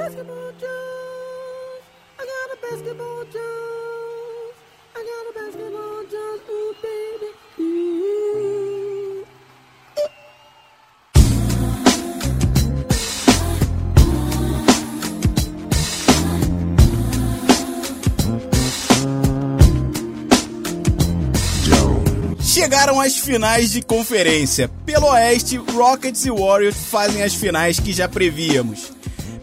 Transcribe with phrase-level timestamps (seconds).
[0.00, 1.82] basketball Jones.
[2.18, 4.54] I got a basketball Jones.
[4.96, 6.40] I got a basketball Jones.
[6.48, 7.28] Ooh, baby.
[22.42, 24.70] Chegaram as finais de conferência.
[24.86, 28.99] Pelo Oeste, Rockets e Warriors fazem as finais que já prevíamos.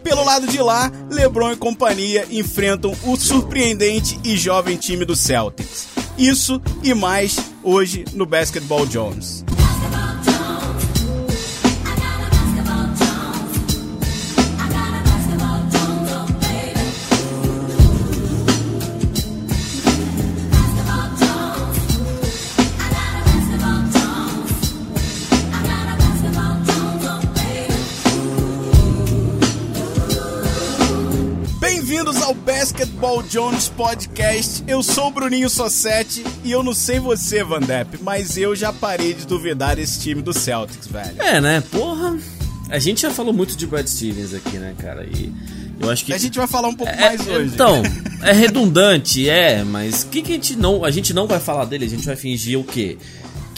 [0.08, 5.86] Pelo lado de lá, LeBron e companhia enfrentam o surpreendente e jovem time do Celtics.
[6.16, 9.44] Isso e mais hoje no Basketball Jones.
[33.08, 34.62] Basketball Jones Podcast.
[34.66, 38.70] Eu sou o Bruninho Sossetti e eu não sei você, Van Depp, mas eu já
[38.70, 41.20] parei de duvidar desse time do Celtics, velho.
[41.22, 41.62] É, né?
[41.70, 42.18] Porra.
[42.68, 45.06] A gente já falou muito de Brad Stevens aqui, né, cara?
[45.06, 45.32] E
[45.80, 46.12] eu acho que.
[46.12, 47.54] A gente vai falar um pouco É, mais hoje.
[47.54, 47.82] Então,
[48.22, 50.84] é redundante, é, mas o que, que a gente não.
[50.84, 52.98] A gente não vai falar dele, a gente vai fingir o quê?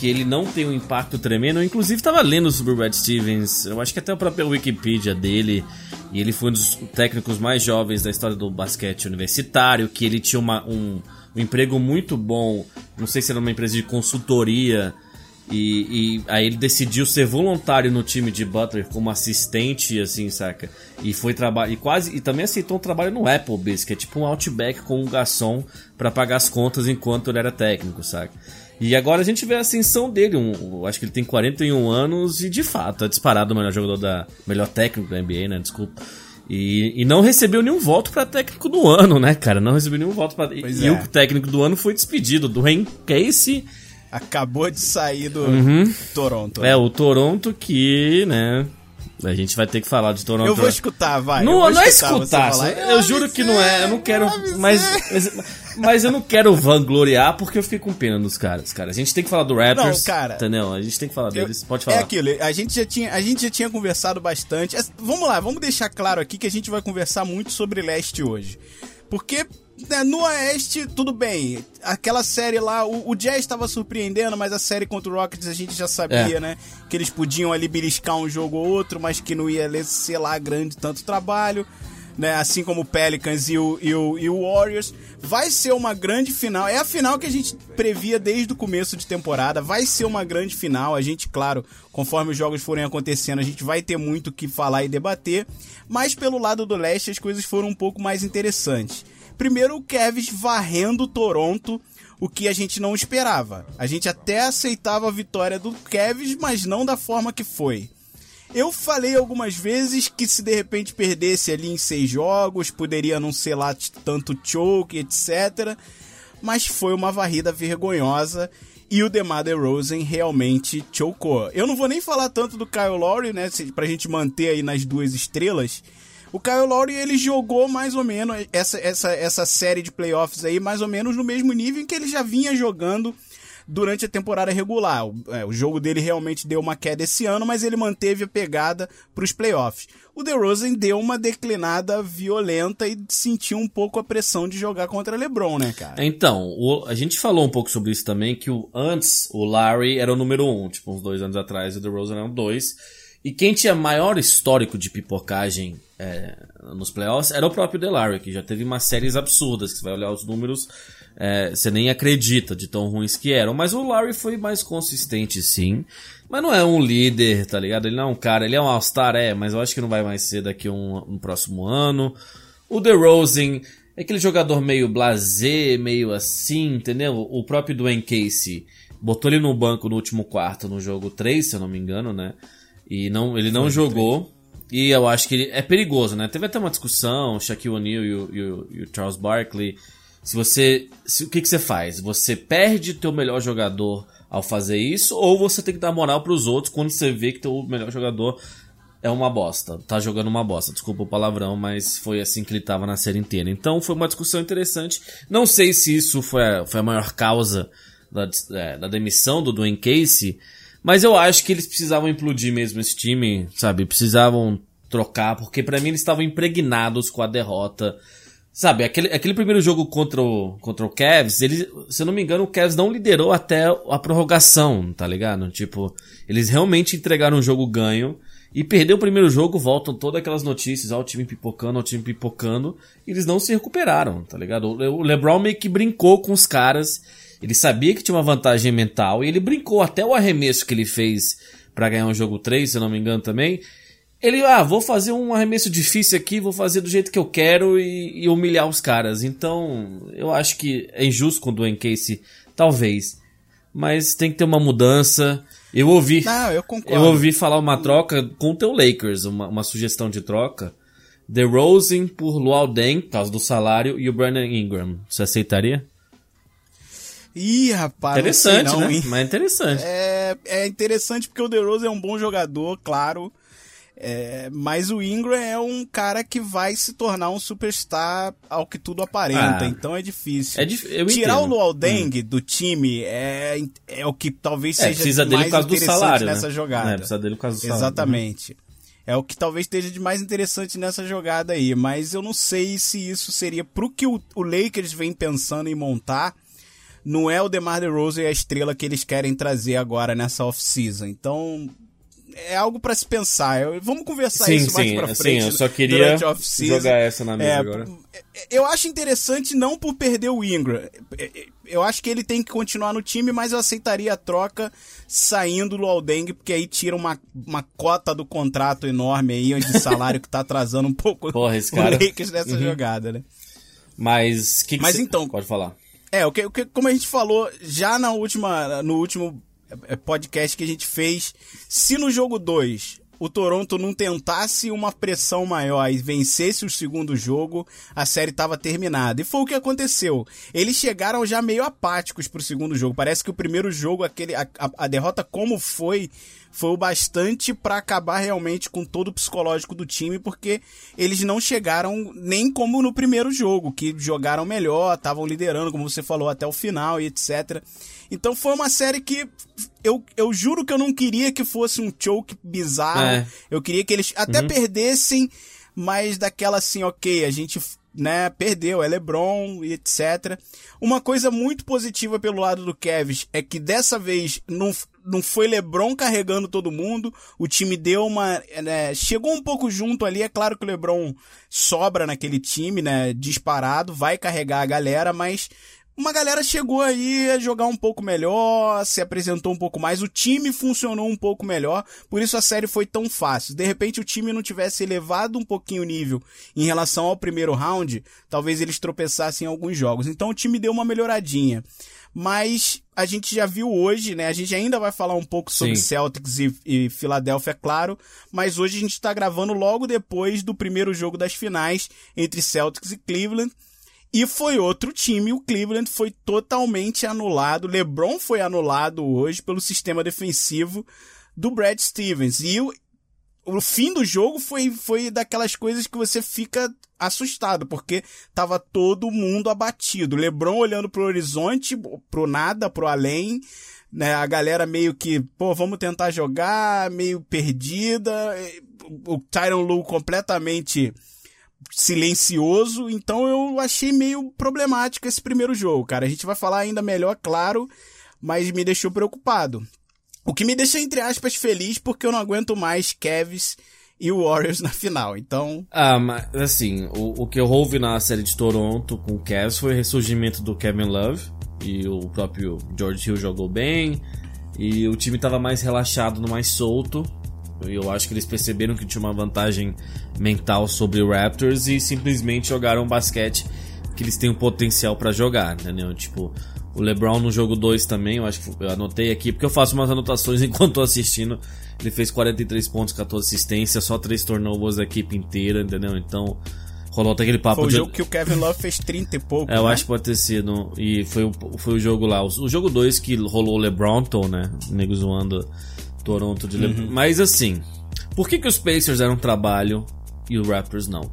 [0.00, 1.58] Que ele não tem um impacto tremendo.
[1.58, 3.66] Eu, inclusive, tava lendo sobre o Brad Stevens.
[3.66, 5.62] Eu acho que até a própria Wikipedia dele.
[6.10, 9.90] E ele foi um dos técnicos mais jovens da história do basquete universitário.
[9.90, 11.02] Que ele tinha uma, um,
[11.36, 12.64] um emprego muito bom.
[12.96, 14.94] Não sei se era uma empresa de consultoria.
[15.50, 20.70] E, e aí ele decidiu ser voluntário no time de Butler como assistente, assim, saca?
[21.02, 21.70] E foi trabalhar.
[21.70, 22.16] E quase.
[22.16, 25.62] E também aceitou um trabalho no Applebee's, que é tipo um outback com um garçom
[25.98, 28.32] pra pagar as contas enquanto ele era técnico, saca?
[28.80, 30.36] E agora a gente vê a ascensão dele.
[30.36, 33.98] Um, acho que ele tem 41 anos e de fato é disparado o melhor jogador
[33.98, 34.26] da.
[34.46, 35.58] melhor técnico da NBA, né?
[35.58, 36.00] Desculpa.
[36.48, 39.60] E, e não recebeu nenhum voto pra técnico do ano, né, cara?
[39.60, 40.48] Não recebeu nenhum voto pra.
[40.48, 40.92] Pois e é.
[40.92, 43.64] o técnico do ano foi despedido, do Dwayne Casey.
[44.10, 45.44] Acabou de sair do
[46.14, 46.58] Toronto.
[46.58, 46.66] Uhum.
[46.66, 48.66] É, o Toronto que, né?
[49.24, 50.46] A gente vai ter que falar de Toronto.
[50.48, 51.42] Eu vou escutar, vai.
[51.42, 52.70] eu Não, não é escutar você escutar, falar.
[52.70, 54.26] eu juro que não é, eu não quero,
[54.58, 55.30] mas, mas,
[55.76, 58.90] mas eu não quero vangloriar porque eu fiquei com pena dos caras, cara.
[58.90, 60.34] A gente tem que falar do Raptors, Não, cara.
[60.34, 60.72] entendeu?
[60.72, 62.00] A gente tem que falar Eu- deles, pode É falar.
[62.00, 64.76] aquilo, a gente, já tinha, a gente já tinha conversado bastante.
[64.76, 68.22] As- Vamos lá, vamos deixar claro aqui que a gente vai conversar muito sobre leste
[68.22, 68.58] hoje.
[69.08, 69.46] Porque né,
[70.06, 71.64] no Oeste, tudo bem.
[71.82, 75.52] Aquela série lá, o, o Jazz estava surpreendendo, mas a série contra o Rockets a
[75.52, 76.40] gente já sabia, É.
[76.40, 76.56] né?
[76.88, 80.38] Que eles podiam ali beliscar um jogo ou outro, mas que não ia ser lá
[80.38, 81.66] grande tanto trabalho.
[82.18, 84.92] Né, assim como o Pelicans e o, e, o, e o Warriors.
[85.22, 86.68] Vai ser uma grande final.
[86.68, 89.62] É a final que a gente previa desde o começo de temporada.
[89.62, 90.94] Vai ser uma grande final.
[90.94, 94.46] A gente, claro, conforme os jogos forem acontecendo, a gente vai ter muito o que
[94.48, 95.46] falar e debater.
[95.88, 99.02] Mas pelo lado do leste, as coisas foram um pouco mais interessantes.
[99.40, 101.80] Primeiro, o Kevs varrendo Toronto,
[102.20, 103.66] o que a gente não esperava.
[103.78, 107.88] A gente até aceitava a vitória do Kevs, mas não da forma que foi.
[108.54, 113.32] Eu falei algumas vezes que se de repente perdesse ali em seis jogos, poderia não
[113.32, 113.74] ser lá
[114.04, 115.74] tanto choke, etc.
[116.42, 118.50] Mas foi uma varrida vergonhosa
[118.90, 121.50] e o DeMar DeRozan realmente chocou.
[121.52, 124.84] Eu não vou nem falar tanto do Kyle Lowry, né, pra gente manter aí nas
[124.84, 125.82] duas estrelas.
[126.32, 130.60] O Kyle Lowry, ele jogou mais ou menos essa, essa, essa série de playoffs aí,
[130.60, 133.14] mais ou menos no mesmo nível em que ele já vinha jogando
[133.66, 135.06] durante a temporada regular.
[135.06, 138.28] O, é, o jogo dele realmente deu uma queda esse ano, mas ele manteve a
[138.28, 139.88] pegada para os playoffs.
[140.14, 145.16] O DeRozan deu uma declinada violenta e sentiu um pouco a pressão de jogar contra
[145.16, 146.04] LeBron, né, cara?
[146.04, 149.98] Então, o- a gente falou um pouco sobre isso também, que o, antes o Larry
[149.98, 152.74] era o número um, tipo, uns dois anos atrás, o DeRozan era o dois.
[153.24, 156.34] E quem tinha maior histórico de pipocagem é,
[156.74, 159.92] nos playoffs era o próprio DeLarry, que já teve umas séries absurdas, que você vai
[159.92, 160.66] olhar os números,
[161.14, 163.52] é, você nem acredita de tão ruins que eram.
[163.52, 165.84] Mas o Larry foi mais consistente, sim.
[166.26, 167.86] Mas não é um líder, tá ligado?
[167.86, 169.90] Ele não é um cara, ele é um All-Star, é, mas eu acho que não
[169.90, 172.14] vai mais ser daqui um, um próximo ano.
[172.66, 173.60] O DeRozan
[173.94, 177.14] é aquele jogador meio blasé, meio assim, entendeu?
[177.14, 178.64] O próprio Dwayne Casey
[179.02, 182.10] botou ele no banco no último quarto, no jogo 3, se eu não me engano,
[182.10, 182.32] né?
[182.88, 184.32] E não, ele não jogou.
[184.72, 186.28] E eu acho que ele é perigoso, né?
[186.28, 189.76] Teve até uma discussão, o Shaquille O'Neal e o, e e o Charles Barkley.
[190.22, 190.88] Se você.
[191.04, 192.00] se- o que, que você faz?
[192.00, 196.46] Você perde teu melhor jogador ao fazer isso, ou você tem que dar moral pros
[196.46, 198.40] outros quando você vê que teu melhor jogador
[199.02, 199.78] é uma bosta.
[199.88, 200.72] Tá jogando uma bosta.
[200.72, 203.50] Desculpa o palavrão, mas foi assim que ele tava na série inteira.
[203.50, 205.00] Então foi uma discussão interessante.
[205.28, 207.68] Não sei se isso foi a, foi a maior causa
[208.12, 210.38] da, é, da demissão do Dwayne Casey,
[210.82, 213.84] mas eu acho que eles precisavam implodir mesmo esse time, sabe?
[213.84, 217.96] Precisavam trocar, porque para mim eles estavam impregnados com a derrota.
[218.52, 222.20] Sabe, aquele, aquele primeiro jogo contra o, contra o Cavs, ele, se eu não me
[222.20, 225.48] engano, o Cavs não liderou até a prorrogação, tá ligado?
[225.50, 225.94] Tipo,
[226.28, 228.18] eles realmente entregaram um jogo ganho
[228.52, 231.84] e perdeu o primeiro jogo, voltam todas aquelas notícias, ó, o time pipocando, ó, o
[231.84, 232.76] time pipocando,
[233.06, 234.66] e eles não se recuperaram, tá ligado?
[234.66, 237.00] O LeBron meio que brincou com os caras,
[237.42, 240.84] ele sabia que tinha uma vantagem mental, e ele brincou até o arremesso que ele
[240.84, 241.38] fez
[241.74, 243.60] para ganhar um jogo 3, se eu não me engano também,
[244.22, 247.80] ele, ah, vou fazer um arremesso difícil aqui, vou fazer do jeito que eu quero
[247.80, 249.22] e, e humilhar os caras.
[249.22, 252.20] Então, eu acho que é injusto com o Dwayne Casey,
[252.54, 253.18] talvez.
[253.72, 255.42] Mas tem que ter uma mudança.
[255.72, 256.22] Eu ouvi.
[256.22, 256.94] Não, eu concordo.
[256.94, 260.74] Eu ouvi falar uma troca com o teu Lakers, uma, uma sugestão de troca.
[261.32, 264.98] The Rosen por Luau Deng, por causa do salário, e o Brandon Ingram.
[265.08, 265.86] Você aceitaria?
[267.34, 268.18] Ih, rapaz.
[268.18, 268.92] Interessante, não, né?
[268.94, 269.02] hein?
[269.06, 269.82] Mas interessante.
[269.84, 273.32] É, é interessante porque o DeRozan é um bom jogador, claro.
[274.02, 278.78] É, mas o Ingram é um cara que vai se tornar um superstar ao que
[278.78, 279.66] tudo aparenta, Ah.
[279.68, 280.58] então é difícil.
[280.62, 281.04] É dif- Tirar
[281.34, 281.38] entendo.
[281.40, 281.42] Hum.
[281.42, 285.46] o Luol Deng do time é, é o que talvez É, seja precisa dele mais
[285.48, 286.54] por causa do interessante salário, nessa né?
[286.54, 286.90] jogada.
[286.92, 287.76] É, precisa dele por causa do salário.
[287.78, 288.56] Exatamente.
[289.06, 292.78] É o que talvez esteja de mais interessante nessa jogada aí, mas eu não sei
[292.78, 296.34] se isso seria pro que o, o Lakers vem pensando em montar.
[297.04, 301.06] Não é o DeMar DeRozan e a estrela que eles querem trazer agora nessa off-season.
[301.06, 301.70] Então,
[302.34, 303.62] é algo pra se pensar.
[303.62, 305.44] Eu- vamos conversar Sim, isso mais sim, pra sim, frente.
[305.46, 307.88] eu só queria jogar essa na mesa É, agora.
[308.50, 310.82] Eu acho interessante não por perder o Ingram.
[311.66, 314.70] Eu acho que ele tem que continuar no time, mas eu aceitaria a troca
[315.08, 320.20] saindo do Aldeng, porque aí tira uma, uma cota do contrato enorme aí de salário
[320.20, 322.04] que tá atrasando um pouco Porra, esse o cara- Uhum.
[322.06, 323.22] Lakers nessa jogada, né?
[323.96, 325.74] Mas, que que Mas cê- então- Pode falar.
[326.12, 329.40] É, o que, o que, como a gente falou já na última, no último
[329.88, 331.32] eh, podcast que a gente fez,
[331.68, 337.14] se no jogo 2 o Toronto não tentasse uma pressão maior e vencesse o segundo
[337.14, 339.20] jogo, a série estava terminada.
[339.20, 340.26] E foi o que aconteceu.
[340.54, 342.94] Eles chegaram já meio apáticos pro segundo jogo.
[342.94, 346.10] Parece que o primeiro jogo, aquele, a- a derrota como foi,
[346.50, 350.60] foi o bastante para acabar realmente com todo o psicológico do time, porque
[350.96, 356.02] eles não chegaram nem como no primeiro jogo, que jogaram melhor, estavam liderando, como você
[356.02, 357.62] falou, até o final e etc.
[358.10, 359.28] Então foi uma série que
[359.84, 363.02] eu, eu juro que eu não queria que fosse um choke bizarro.
[363.02, 363.26] É.
[363.50, 365.30] Eu queria que eles até perdessem,
[365.74, 367.60] mas daquela assim, ok, a gente
[367.94, 370.38] né, perdeu, é LeBron e etc.
[370.80, 374.72] Uma coisa muito positiva pelo lado do Kevs é que dessa vez não,
[375.04, 380.04] não foi LeBron carregando todo mundo, o time deu uma, né, chegou um pouco junto
[380.04, 381.14] ali, é claro que o LeBron
[381.48, 385.48] sobra naquele time, né, disparado, vai carregar a galera, mas
[385.96, 390.08] uma galera chegou aí a jogar um pouco melhor, se apresentou um pouco mais, o
[390.08, 393.54] time funcionou um pouco melhor, por isso a série foi tão fácil.
[393.54, 396.22] De repente o time não tivesse elevado um pouquinho o nível
[396.56, 400.06] em relação ao primeiro round, talvez eles tropeçassem em alguns jogos.
[400.06, 401.62] Então o time deu uma melhoradinha.
[402.12, 404.26] Mas a gente já viu hoje, né?
[404.26, 405.82] A gente ainda vai falar um pouco sobre Sim.
[405.82, 407.96] Celtics e, e Filadélfia, é claro.
[408.32, 412.90] Mas hoje a gente está gravando logo depois do primeiro jogo das finais entre Celtics
[412.90, 413.52] e Cleveland.
[414.12, 417.68] E foi outro time, o Cleveland foi totalmente anulado.
[417.68, 420.84] LeBron foi anulado hoje pelo sistema defensivo
[421.36, 422.40] do Brad Stevens.
[422.40, 422.72] E o,
[423.46, 428.02] o fim do jogo foi, foi daquelas coisas que você fica assustado, porque
[428.34, 430.16] tava todo mundo abatido.
[430.16, 431.76] LeBron olhando pro horizonte,
[432.10, 433.40] pro nada, pro além.
[433.92, 438.36] Né, a galera meio que, pô, vamos tentar jogar, meio perdida.
[439.06, 440.92] O Tyron Lue completamente
[441.70, 446.06] silencioso, então eu achei meio problemático esse primeiro jogo, cara.
[446.06, 447.68] A gente vai falar ainda melhor, claro,
[448.20, 449.62] mas me deixou preocupado.
[450.24, 453.56] O que me deixa, entre aspas, feliz porque eu não aguento mais Cavs
[453.98, 455.16] e Warriors na final.
[455.16, 459.18] Então, Ah, mas assim, o, o que eu ouvi na série de Toronto com o
[459.18, 461.22] Cavs foi o ressurgimento do Kevin Love
[461.62, 464.00] e o próprio George Hill jogou bem
[464.58, 467.02] e o time tava mais relaxado, mais solto.
[467.62, 469.74] Eu acho que eles perceberam que tinha uma vantagem
[470.18, 473.44] mental sobre o Raptors e simplesmente jogaram basquete
[473.96, 475.92] que eles têm o potencial pra jogar, entendeu?
[475.94, 476.32] Tipo,
[476.74, 479.74] o LeBron no jogo 2 também, eu acho que eu anotei aqui, porque eu faço
[479.74, 481.38] umas anotações enquanto tô assistindo.
[481.78, 485.96] Ele fez 43 pontos, 14 assistências, só 3 turnovers a equipe inteira, entendeu?
[485.96, 486.36] Então,
[486.90, 487.76] rolou até aquele papo foi o de.
[487.76, 489.50] jogo que o Kevin Love fez 30 e pouco.
[489.50, 489.72] É, eu né?
[489.72, 490.72] acho que pode ter sido.
[490.76, 492.22] E foi o, foi o jogo lá.
[492.22, 494.50] O, o jogo 2 que rolou o LeBronton, né?
[494.70, 495.48] O nego zoando
[496.10, 496.88] Toronto de LeBron.
[496.90, 497.62] Mas assim,
[498.16, 499.86] por que, que os Pacers eram trabalho
[500.28, 501.08] e o Raptors não?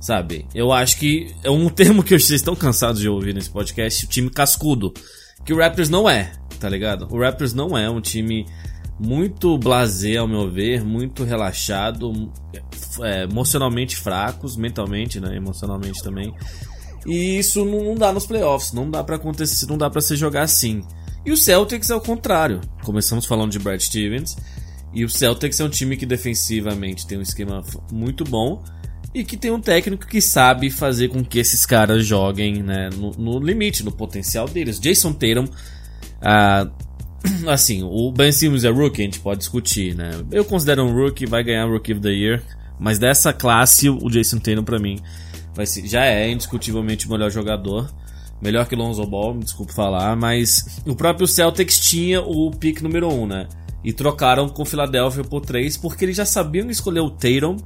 [0.00, 0.46] Sabe?
[0.54, 4.08] Eu acho que é um termo que vocês estão cansados de ouvir nesse podcast, o
[4.08, 4.94] time cascudo.
[5.44, 7.06] Que o Raptors não é, tá ligado?
[7.10, 8.46] O Raptors não é um time
[8.98, 12.32] muito blasé, ao meu ver, muito relaxado,
[13.02, 16.34] é, emocionalmente fracos, mentalmente, né, emocionalmente também.
[17.06, 20.42] E isso não dá nos playoffs, não dá para acontecer, não dá para se jogar
[20.42, 20.82] assim.
[21.24, 22.60] E o Celtics é o contrário.
[22.82, 24.36] Começamos falando de Brad Stevens,
[24.92, 27.62] e o Celtics é um time que defensivamente tem um esquema
[27.92, 28.62] muito bom
[29.14, 33.10] e que tem um técnico que sabe fazer com que esses caras joguem né, no,
[33.12, 34.80] no limite, no potencial deles.
[34.80, 35.48] Jason Tatum,
[36.22, 36.68] ah,
[37.48, 40.10] assim, o Ben Simmons é rookie, a gente pode discutir, né?
[40.30, 42.42] Eu considero um rookie, vai ganhar Rookie of the Year,
[42.78, 44.98] mas dessa classe, o Jason Tatum para mim
[45.54, 47.92] vai ser, já é indiscutivelmente o melhor jogador.
[48.40, 53.08] Melhor que Lonzo Ball, me desculpe falar, mas o próprio Celtics tinha o pick número
[53.08, 53.48] 1, um, né?
[53.84, 57.56] E trocaram com o Philadelphia por 3 porque eles já sabiam escolher o Tatum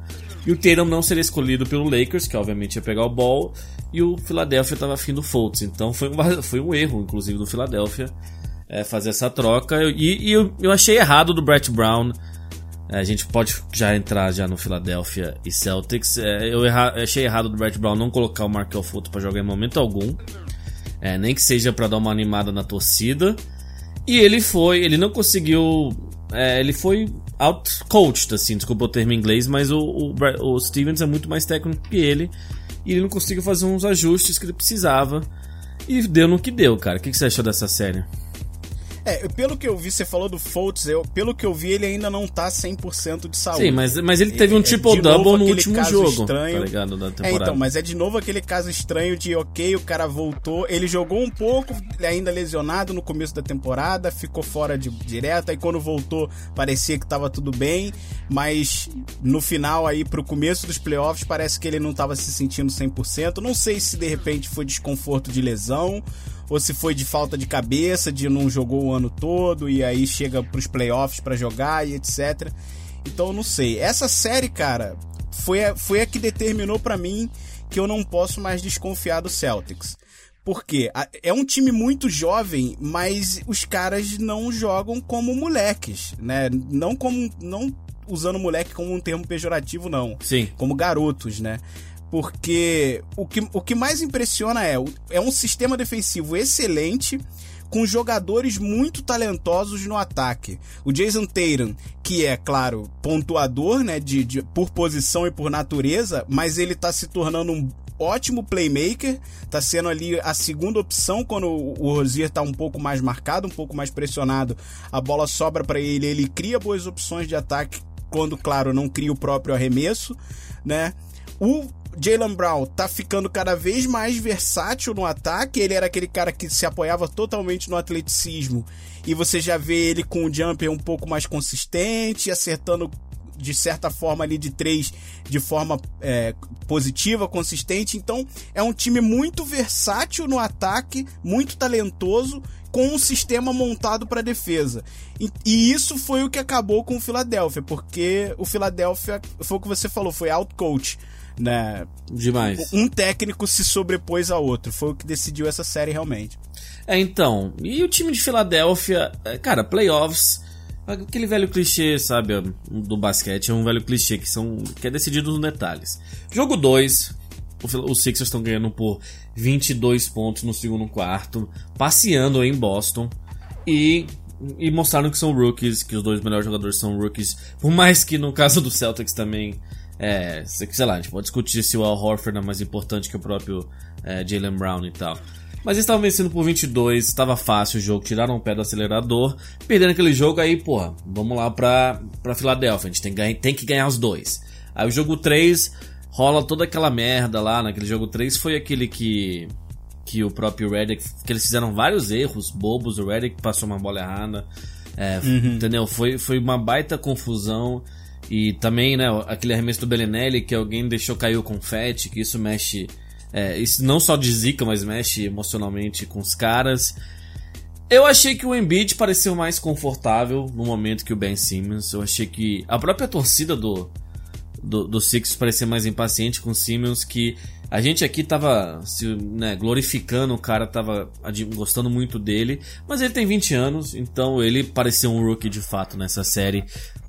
[0.47, 3.53] e o Tatum não seria escolhido pelo Lakers, que obviamente ia pegar o ball,
[3.93, 5.63] e o Philadelphia estava afim do Fultz.
[5.63, 8.07] Então foi um, foi um erro, inclusive, do Philadelphia
[8.69, 9.83] é, fazer essa troca.
[9.85, 12.13] E, e eu, eu, achei errado do Brett Brown.
[12.89, 16.19] É, a gente pode já entrar já no Philadelphia e Celtics.
[16.19, 19.41] É, eu erra, achei errado do Brett Brown não colocar o Markel Fultz para jogar
[19.41, 20.15] em momento algum.
[21.05, 23.37] É, nem que seja para dar uma animada na torcida.
[24.07, 25.95] E ele foi, ele não conseguiu.
[26.33, 31.03] É, ele foi out-coached, assim, desculpa o termo em inglês, mas o, o, o, Stevens
[31.03, 32.31] é muito mais técnico que ele.
[32.87, 35.21] E ele não conseguiu fazer uns ajustes que ele precisava.
[35.87, 36.97] E deu no que deu, cara.
[36.97, 38.03] O que, que você achou dessa série?
[39.05, 41.85] É, pelo que eu vi, você falou do Fultz, eu, pelo que eu vi, ele
[41.85, 43.65] ainda não tá 100% de saúde.
[43.65, 46.59] Sim, mas, mas ele teve um triple-double no último jogo, estranho.
[46.59, 47.29] tá ligado, da temporada.
[47.29, 50.87] É, então, mas é de novo aquele caso estranho de, ok, o cara voltou, ele
[50.87, 55.79] jogou um pouco, ainda lesionado no começo da temporada, ficou fora de direto, aí quando
[55.79, 57.93] voltou parecia que tava tudo bem,
[58.31, 58.89] mas
[59.23, 63.43] no final aí, pro começo dos playoffs, parece que ele não tava se sentindo 100%,
[63.43, 66.03] não sei se de repente foi desconforto de lesão,
[66.49, 70.07] ou se foi de falta de cabeça, de não jogou o ano todo e aí
[70.07, 72.51] chega pros playoffs para jogar e etc.
[73.07, 73.79] Então eu não sei.
[73.79, 74.97] Essa série, cara,
[75.31, 77.31] foi a, foi a que determinou para mim
[77.71, 79.97] que eu não posso mais desconfiar do Celtics.
[80.45, 86.51] Porque é um time muito jovem, mas os caras não jogam como moleques, né?
[86.51, 87.75] Não como não
[88.07, 90.19] usando moleque como um termo pejorativo não.
[90.21, 90.51] Sim.
[90.59, 91.59] Como garotos, né?
[92.11, 94.77] Porque o que, o que mais impressiona é,
[95.11, 97.19] é um sistema defensivo excelente
[97.75, 100.61] com jogadores muito talentosos no ataque.
[100.85, 106.25] O Jason Tatum, que é, claro, pontuador, né, de, de, por posição e por natureza,
[106.29, 107.69] mas ele tá se tornando um
[107.99, 109.19] ótimo playmaker,
[109.51, 113.51] tá sendo ali a segunda opção quando o Rozier tá um pouco mais marcado, um
[113.51, 114.57] pouco mais pressionado,
[114.91, 117.81] a bola sobra para ele, ele cria boas opções de ataque
[118.11, 120.17] quando, claro, não cria o próprio arremesso,
[120.65, 120.93] né?
[121.41, 121.69] O
[122.01, 125.61] Jalen Brown tá ficando cada vez mais versátil no ataque.
[125.61, 128.65] Ele era aquele cara que se apoiava totalmente no atleticismo.
[129.07, 132.91] E você já vê ele com o jumper um pouco mais consistente, acertando
[133.37, 134.93] de certa forma ali de três
[135.25, 136.35] de forma é,
[136.67, 137.97] positiva, consistente.
[137.97, 144.21] Então é um time muito versátil no ataque, muito talentoso, com um sistema montado para
[144.21, 144.83] defesa.
[145.21, 149.61] E, e, isso foi o que acabou com o Philadelphia, porque o Philadelphia, foi o
[149.61, 150.99] que você falou, foi out coach
[151.39, 151.87] né?
[152.13, 152.73] Demais.
[152.73, 154.73] Um técnico se sobrepôs ao outro.
[154.73, 156.39] Foi o que decidiu essa série realmente.
[156.87, 157.53] É, então.
[157.63, 160.43] E o time de Filadélfia, é, cara, playoffs.
[160.87, 162.35] Aquele velho clichê, sabe,
[162.71, 165.99] do basquete, é um velho clichê que, são, que é decidido nos detalhes.
[166.31, 167.15] Jogo 2,
[167.89, 169.01] os Sixers estão ganhando por
[169.35, 171.49] 22 pontos no segundo quarto,
[171.79, 173.09] passeando em Boston
[173.67, 174.07] e,
[174.59, 177.35] e mostraram que são rookies, que os dois melhores jogadores são rookies.
[177.59, 179.59] Por mais que no caso do Celtics também
[179.99, 183.17] é, sei lá, a gente pode discutir se o Al Horford é mais importante que
[183.17, 183.69] o próprio
[184.03, 185.17] é, Jalen Brown e tal.
[185.65, 189.35] Mas eles estavam vencendo por 22, estava fácil o jogo, tiraram o pé do acelerador,
[189.67, 193.55] perdendo aquele jogo aí, porra, vamos lá pra, pra Filadélfia, a gente tem, ganha, tem
[193.55, 194.43] que ganhar os dois.
[194.75, 195.73] Aí o jogo 3
[196.11, 199.49] rola toda aquela merda lá, naquele jogo 3 foi aquele que
[200.05, 204.01] que o próprio Redick, que eles fizeram vários erros bobos, o Redick passou uma bola
[204.01, 204.47] errada,
[204.97, 205.55] é, uhum.
[205.55, 205.87] entendeu?
[205.87, 207.83] Foi, foi uma baita confusão.
[208.31, 212.39] E também, né, aquele arremesso do Belinelli que alguém deixou cair o confete, que isso
[212.39, 212.87] mexe.
[213.33, 216.95] É, isso não só de zica, mas mexe emocionalmente com os caras.
[217.91, 221.93] Eu achei que o Embiid pareceu mais confortável no momento que o Ben Simmons.
[221.93, 223.91] Eu achei que a própria torcida do,
[224.63, 227.37] do, do Sixers parecia mais impaciente com o Simmons, que
[227.71, 231.11] a gente aqui tava se, né, glorificando, o cara tava
[231.55, 235.97] gostando muito dele, mas ele tem 20 anos, então ele pareceu um rookie de fato
[235.97, 236.65] nessa série.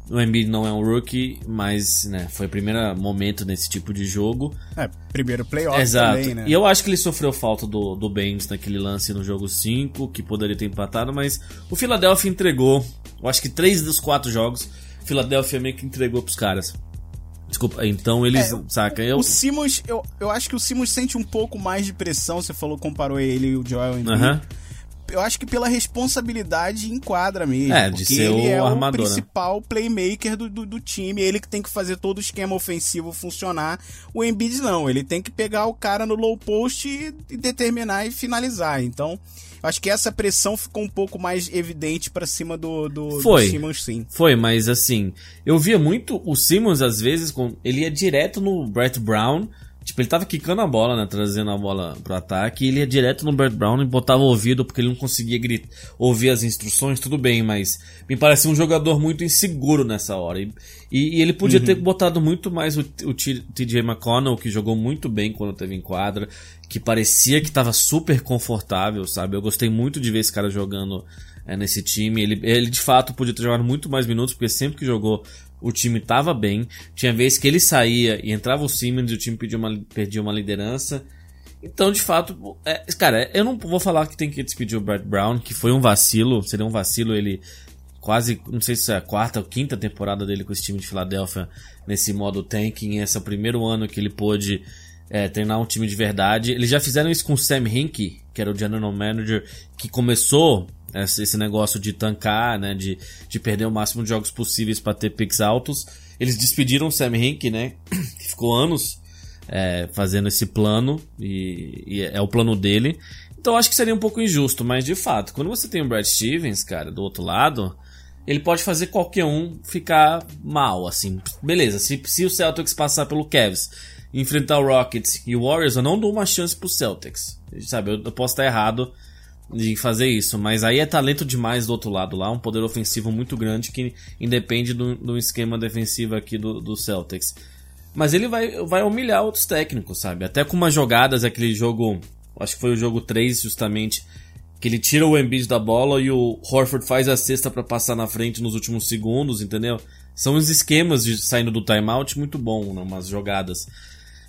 [0.09, 4.05] O Embiid não é um rookie, mas né, foi o primeiro momento nesse tipo de
[4.05, 4.55] jogo.
[4.77, 6.17] É, primeiro playoff Exato.
[6.17, 6.43] também, né?
[6.47, 10.07] E eu acho que ele sofreu falta do, do Baines naquele lance no jogo 5,
[10.09, 12.85] que poderia ter empatado, mas o Philadelphia entregou
[13.21, 14.69] Eu acho que três dos quatro jogos,
[15.05, 16.73] Philadelphia meio que entregou pros caras.
[17.47, 19.01] Desculpa, então eles, É, saca?
[19.03, 22.41] Eu, O Simmons, eu, eu acho que o Simmons sente um pouco mais de pressão.
[22.41, 24.11] Você falou, comparou ele e o Joel Embiid.
[24.11, 24.41] Aham.
[25.15, 27.73] Eu acho que pela responsabilidade enquadra mesmo.
[27.73, 29.09] É, de ser ele o é armador, o né?
[29.09, 31.21] principal playmaker do, do, do time.
[31.21, 33.79] Ele que tem que fazer todo o esquema ofensivo funcionar.
[34.13, 34.89] O Embiid não.
[34.89, 38.83] Ele tem que pegar o cara no low post e, e determinar e finalizar.
[38.83, 39.17] Então,
[39.63, 43.45] eu acho que essa pressão ficou um pouco mais evidente pra cima do, do, Foi.
[43.45, 44.05] do Simmons, sim.
[44.09, 45.13] Foi, mas assim,
[45.45, 49.47] eu via muito o Simmons às vezes, com, ele ia direto no Brett Brown.
[49.85, 51.05] Tipo, ele tava quicando a bola, né?
[51.07, 52.65] Trazendo a bola pro ataque.
[52.65, 55.37] E ele ia direto no Brett Brown e botava o ouvido porque ele não conseguia
[55.37, 60.41] gritar, ouvir as instruções, tudo bem, mas me parecia um jogador muito inseguro nessa hora.
[60.41, 60.51] E,
[60.91, 65.07] e- e ele podia ter botado muito mais o, o TJ McConnell, que jogou muito
[65.07, 66.27] bem quando teve em quadra,
[66.67, 69.37] que parecia que tava super confortável, sabe?
[69.37, 71.05] Eu gostei muito de ver esse cara jogando
[71.45, 72.23] é, nesse time.
[72.23, 75.23] Ele, ele de fato podia ter jogado muito mais minutos, porque sempre que jogou
[75.65, 76.67] o time tava bem.
[76.93, 80.21] Tinha vezes que ele saía e entrava o Simmons e o time perdia uma, perdia
[80.21, 81.03] uma liderança.
[81.63, 85.03] Então, de fato, é, cara, eu não vou falar que tem que despedir o Brett
[85.03, 87.41] Brown, que foi um vacilo, seria um vacilo ele
[87.99, 90.87] quase, não sei se é a quarta ou quinta temporada dele com esse time de
[90.87, 91.49] Filadélfia
[91.87, 94.61] nesse modo tanking, esse é o primeiro ano que ele pôde
[95.09, 96.51] é, treinar um time de verdade.
[96.51, 99.43] Eles já fizeram isso com o Sam Hinkie, que era o general manager,
[99.75, 100.67] que começou
[101.03, 102.97] esse negócio de tancar, né, de,
[103.27, 105.85] de perder o máximo de jogos possíveis para ter picks altos.
[106.19, 108.99] Eles despediram o Sam Hinkie, né, que ficou anos
[109.47, 112.97] é, fazendo esse plano e, e é o plano dele.
[113.37, 116.05] Então acho que seria um pouco injusto, mas de fato, quando você tem o Brad
[116.05, 117.77] Stevens, cara, do outro lado,
[118.25, 121.21] ele pode fazer qualquer um ficar mal, assim.
[121.43, 123.69] Beleza, se, se o Celtics passar pelo Cavs,
[124.11, 127.39] enfrentar o Rockets e o Warriors, eu não dou uma chance pro Celtics.
[127.61, 128.91] Sabe, eu, eu posso estar errado
[129.53, 133.11] de fazer isso, mas aí é talento demais do outro lado lá, um poder ofensivo
[133.11, 137.35] muito grande que independe do, do esquema defensivo aqui do, do Celtics.
[137.93, 140.25] Mas ele vai, vai humilhar outros técnicos, sabe?
[140.25, 141.99] Até com umas jogadas, aquele jogo,
[142.39, 144.05] acho que foi o jogo 3 justamente,
[144.59, 147.95] que ele tira o Embiid da bola e o Horford faz a cesta pra passar
[147.95, 149.79] na frente nos últimos segundos, entendeu?
[150.13, 152.81] São os esquemas de saindo do timeout muito bom, né?
[152.81, 153.67] umas jogadas.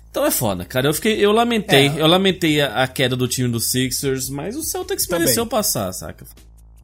[0.09, 0.87] Então é foda, cara.
[0.87, 2.01] Eu fiquei, eu lamentei, É.
[2.01, 5.21] eu lamentei a, a queda do time dos Sixers, mas o Celtics Também.
[5.21, 6.25] mereceu passar, saca?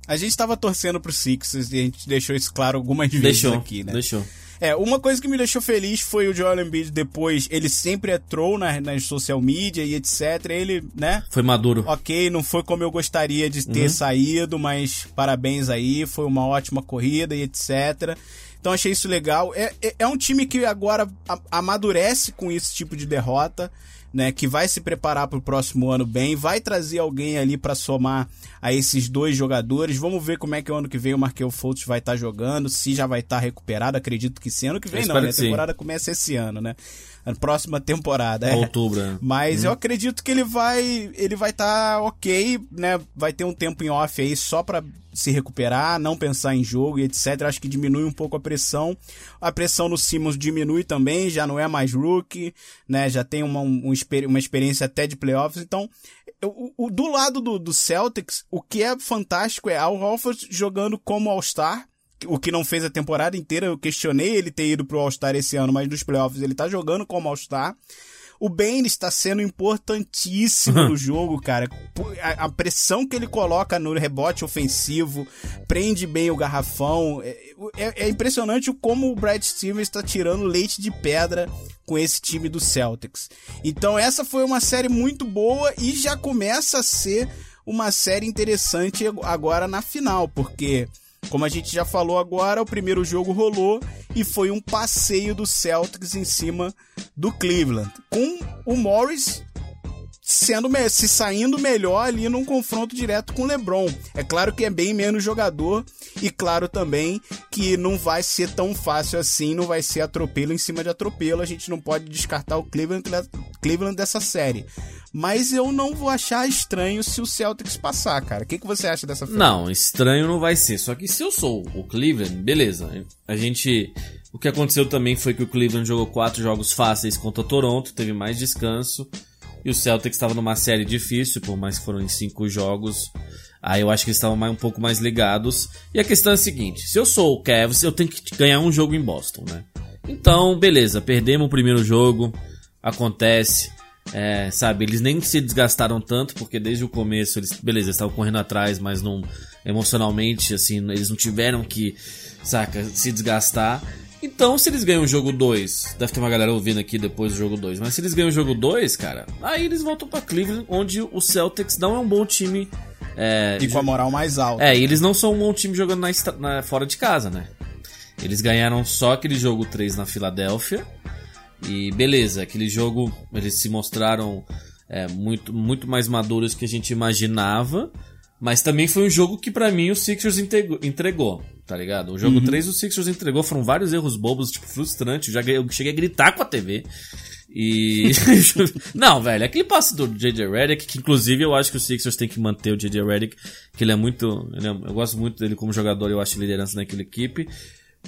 [0.08, 3.54] A gente tava torcendo pro Sixers e a gente deixou isso claro algumas vezes Deixou,
[3.56, 3.94] aqui, né?
[3.94, 4.24] deixou.
[4.62, 8.18] É, uma coisa que me deixou feliz foi o Joel Embiid depois, ele sempre é
[8.18, 10.22] troll na, nas social media e etc.
[10.50, 11.24] Ele, né?
[11.32, 11.84] Foi maduro.
[11.88, 13.90] Ok, não foi como eu gostaria de ter Uhum.
[13.90, 18.18] saído, mas parabéns aí, foi uma ótima corrida e etc.
[18.63, 19.54] Então achei isso legal.
[19.54, 21.06] É, é, é um time que agora
[21.52, 23.69] amadurece com esse tipo de derrota,
[24.13, 24.32] né?
[24.32, 28.26] Que vai se preparar para o próximo ano bem, vai trazer alguém ali para somar
[28.62, 29.97] a esses dois jogadores.
[29.97, 32.69] Vamos ver como é que o ano que vem o Markel Fultz vai estar jogando,
[32.69, 33.97] se já vai estar recuperado.
[33.97, 34.69] Acredito que sim.
[34.69, 35.21] Ano que vem Eu não, né?
[35.23, 35.41] A que sim.
[35.41, 36.73] temporada começa esse ano, né?
[37.26, 38.48] A próxima temporada.
[38.50, 38.56] é.
[38.56, 39.00] Outubro.
[39.02, 39.18] né?
[39.22, 43.00] Mas eu acredito que ele vai ele vai estar ok, né?
[43.16, 44.84] Vai ter um tempo em off aí só pra
[45.14, 47.44] se recuperar, não pensar em jogo e etc.
[47.44, 48.98] Acho que diminui um pouco a pressão.
[49.40, 52.54] A pressão no Simmons diminui também, já não é mais rookie,
[52.90, 53.08] né?
[53.10, 53.94] Já tem uma, um,
[54.28, 55.62] uma experiência até de playoffs.
[55.64, 55.88] Então,
[56.42, 60.98] eu- o- do lado do, do Celtics, o que é fantástico é Al Horford jogando
[60.98, 61.88] como All-Star,
[62.28, 63.66] o que não fez a temporada inteira.
[63.68, 67.06] Eu questionei ele ter ido pro All-Star esse ano, mas nos playoffs ele tá jogando
[67.06, 67.76] como All-Star.
[68.40, 71.70] O Bane está sendo importantíssimo no jogo, cara.
[72.22, 75.26] A, a pressão que ele coloca no rebote ofensivo,
[75.68, 77.22] prende bem o garrafão.
[77.24, 81.48] É, é- é impressionante como o Brad Stevens está tirando leite de pedra
[81.86, 83.30] com esse time do Celtics.
[83.64, 87.30] Então essa foi uma série muito boa e já começa a ser
[87.66, 90.88] uma série interessante agora na final, porque
[91.30, 93.80] como a gente já falou agora, o primeiro jogo rolou
[94.16, 96.74] e foi um passeio do Celtics em cima
[97.16, 99.44] do Cleveland, com o Morris
[100.24, 103.90] sendo se saindo melhor ali num confronto direto com o LeBron.
[104.14, 105.86] É claro que é bem menos jogador
[106.22, 110.58] e claro também que não vai ser tão fácil assim, não vai ser atropelo em
[110.58, 111.42] cima de atropelo.
[111.42, 113.04] A gente não pode descartar o Cleveland,
[113.62, 114.66] Cleveland dessa série.
[115.12, 118.44] Mas eu não vou achar estranho se o Celtics passar, cara.
[118.44, 119.66] O que, que você acha dessa final?
[119.66, 120.80] Não, estranho não vai ser.
[120.80, 123.06] Só que se eu sou o Cleveland, beleza.
[123.28, 123.94] A gente.
[124.32, 127.94] O que aconteceu também foi que o Cleveland jogou quatro jogos fáceis contra o Toronto,
[127.94, 129.08] teve mais descanso.
[129.65, 133.12] E o Celtics estava numa série difícil, por mais que foram em cinco jogos.
[133.62, 135.69] Aí eu acho que eles estavam mais- um pouco mais ligados.
[135.93, 138.60] E a questão é a seguinte: se eu sou o Cavs, eu tenho que ganhar
[138.60, 139.63] um jogo em Boston, né?
[140.08, 142.34] Então, beleza, perdemos o primeiro jogo,
[142.82, 143.71] acontece.
[144.12, 148.38] É, sabe, eles nem se desgastaram tanto, porque desde o começo eles, beleza, estavam correndo
[148.38, 149.23] atrás, mas não
[149.65, 151.95] emocionalmente, assim, eles não tiveram que,
[152.43, 153.82] saca, se desgastar.
[154.26, 157.38] Então, se eles ganham o jogo 2, deve ter uma galera ouvindo aqui depois do
[157.38, 160.66] jogo 2, mas se eles ganham o jogo 2, cara, aí eles voltam pra Cleveland,
[160.70, 162.70] onde o Celtics não é um bom time.
[163.18, 164.64] É, E com a moral mais alta.
[164.64, 166.10] é, e eles não são um bom time jogando na,
[166.40, 167.48] na- fora de casa, né?
[168.24, 170.86] Eles ganharam só aquele jogo 3 na Filadélfia.
[171.68, 174.44] E beleza, aquele jogo eles se mostraram
[174.90, 177.92] é, muito, muito mais maduros que a gente imaginava.
[178.44, 182.12] Mas também foi um jogo que pra mim o Sixers entregou, tá ligado?
[182.12, 185.34] O jogo 3 o Sixers entregou, foram vários erros bobos, tipo, frustrantes.
[185.34, 186.84] Eu, já, eu cheguei a gritar com a TV.
[187.50, 188.12] E.
[188.94, 192.28] não, velho, aquele passe do JJ Redick, que inclusive eu acho que o Sixers tem
[192.28, 193.38] que manter o JJ Redick,
[193.78, 194.46] que ele é muito.
[194.54, 197.48] ele é- eu gosto muito dele como jogador, eu acho liderança naquela equipe.